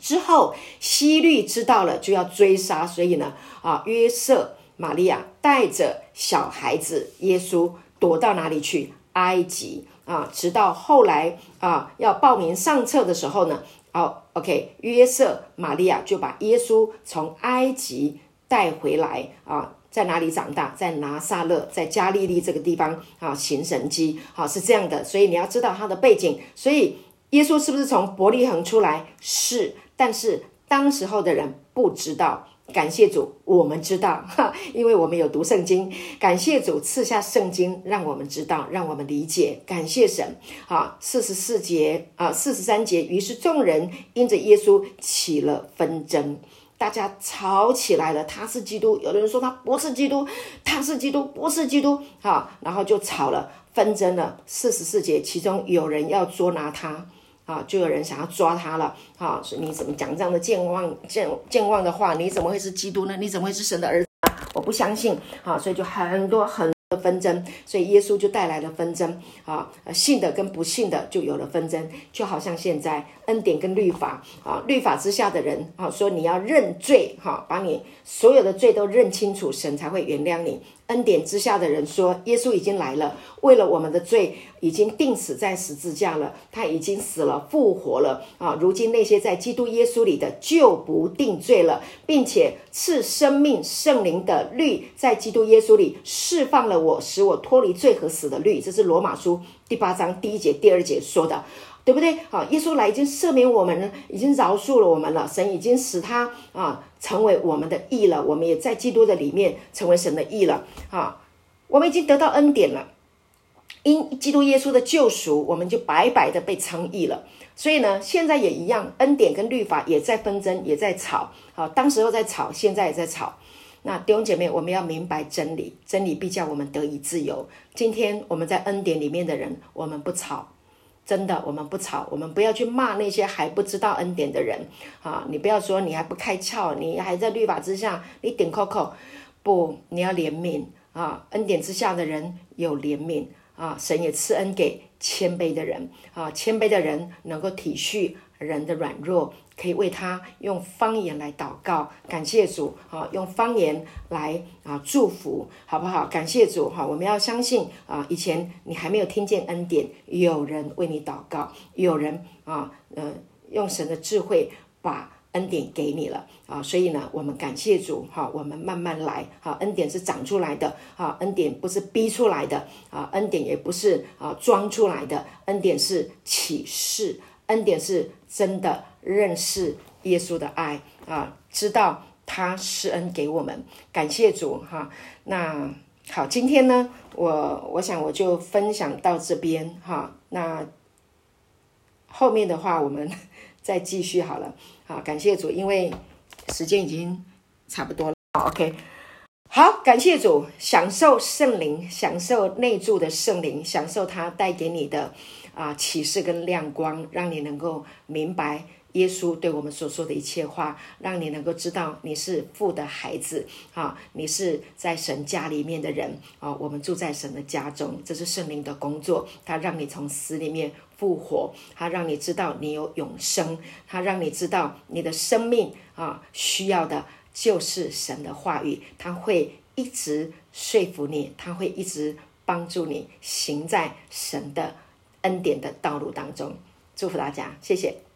[0.00, 7.70] 之后，希律知道了就要追杀，所以呢，啊，约瑟、玛利亚带着小孩子耶稣
[8.00, 8.94] 躲到哪里去？
[9.12, 9.84] 埃及。
[10.04, 20.74] 啊，直到后来啊，要报名上册的时候呢，哦，OK，约瑟、玛利亚就把耶稣从埃及带回来啊，在哪里长大？
[20.76, 25.04] 在拿撒勒，在加利利这个地方啊，行神迹，好是这样的。
[25.04, 26.40] 所以你要知道他的背景。
[26.54, 26.98] 所以
[27.30, 29.06] 耶稣是不是从伯利恒出来？
[29.20, 32.46] 是，但是当时候的人不知道。
[32.72, 35.92] 感谢主，我们知道， 哈，因为我们有读圣经。
[36.18, 39.60] 感谢主赐下圣经，让我们知道，让我们理解。
[39.66, 40.36] 感谢神，
[40.68, 43.02] 啊，四十四节啊，四十三节。
[43.02, 46.38] 于是众人因着耶稣起了纷争，
[46.78, 48.24] 大家吵起来了。
[48.24, 50.26] 他是基督，有的人说他不是基督，
[50.64, 54.40] 他是基督，不是基督，哈，然后就吵了，纷争了。
[54.46, 57.06] 四十四节，其中有人要捉拿他。
[57.50, 62.14] 啊，就有人想要抓他了，啊，所以你怎么讲这样的健忘、健健忘的话？
[62.14, 63.16] 你怎么会是基督呢？
[63.16, 64.08] 你怎么会是神的儿子？
[64.54, 66.74] 我不相信，啊，所以就很多很多。
[67.00, 80.60] 纷争，所以耶稣就带来了纷争啊，信的跟不信的就有了纷争，就好像现在恩典跟律法啊，律法之下的人啊，说你要认罪哈，把你所有的罪都认清楚，神才会原谅你。
[80.90, 88.58] 恩典之下的人说，耶稣已经来了，为了我们的罪已经定死在十字架了，他已经死了复活了啊！
[88.60, 96.80] 如今那些在基督耶稣里的就不定罪了，并且赐生命圣灵的律在基督耶稣里释放了。
[96.80, 101.44] 我使我脱离罪和死的律，这是罗马书第八章第一节、第二节说的，
[101.84, 102.18] 对不对？
[102.30, 110.64] 好，耶稣来已经赦免我们了，已经饶恕了我们了，神已经使他啊成为我们的义了，我们也在基督的里面成为神的义了。
[110.90, 111.20] 啊，
[111.66, 112.92] 我们已经得到恩典了，
[113.82, 117.24] 因基督耶稣的救赎，我们就白白的被称义了。
[117.56, 121.30] 所以呢，现在也一样，恩典跟律法也在纷争，也在吵。
[121.54, 123.34] 好，当时候在吵，现在也在吵。
[123.82, 127.48] 那弟兄姐妹，我们要明白真理，真理必叫我们得以自由。
[127.74, 130.48] 今天我们在恩典里面的人，我们不吵，
[131.04, 134.58] 真的，我们不吵，我们不要去骂那些还不知道恩典的人
[135.02, 135.26] 啊！
[135.28, 138.94] 你不要说你还不开窍，你还在律法之下，你顶扣扣，
[139.42, 141.26] 不，你要怜悯啊！
[141.30, 143.26] 恩典之下的人有怜悯
[143.56, 143.76] 啊！
[143.78, 146.30] 神也赐恩给谦卑的人啊！
[146.30, 149.32] 谦卑的人能够体恤人的软弱。
[149.56, 156.06] 可以为他用方言来祷告，感谢主，啊，用方言来啊祝福，好不好？
[156.06, 163.12] 感谢主，哈，我们要相信啊，以前你还没有听见恩典，有人为你祷告，有人啊，呃，
[163.50, 177.20] 用神的智慧把恩典给你了啊，所以呢，我们感谢主，哈，我们慢慢来，哈，恩典是长出来的，啊，恩典不是逼出来的，啊，恩典也不是啊装出来的，恩典是启示，
[177.50, 178.84] 恩典是真的。
[179.02, 184.90] 认识耶稣的爱啊，知道他施恩给我们，感谢主哈。
[185.24, 185.70] 那
[186.10, 190.14] 好，今天呢，我我想我就分享到这边哈。
[190.28, 190.66] 那
[192.08, 193.10] 后面的话我们
[193.62, 194.54] 再继续好了。
[194.86, 195.90] 好，感谢主，因为
[196.52, 197.24] 时间已经
[197.68, 198.14] 差不多了。
[198.32, 198.74] ，OK，
[199.48, 205.14] 好，感谢主，享受圣灵，享受内住的圣灵，享受他带给你的
[205.54, 208.64] 啊启示跟亮光，让你能够明白。
[208.94, 216.52] 耶稣对我们所说的一切话，让你能够知道你是父的孩子啊，你是在神家里面的人啊。
[216.54, 219.28] 我们住在神的家中，这是圣灵的工作。
[219.44, 228.82] 他让你从死里面复活，他让你知道你有永生，他让你知道你的生命啊需要的就是神的话语。
[228.98, 234.74] 他会一直说服你，他会一直帮助你行在神的
[235.22, 236.56] 恩典的道路当中。
[236.94, 238.09] 祝福大家，谢谢。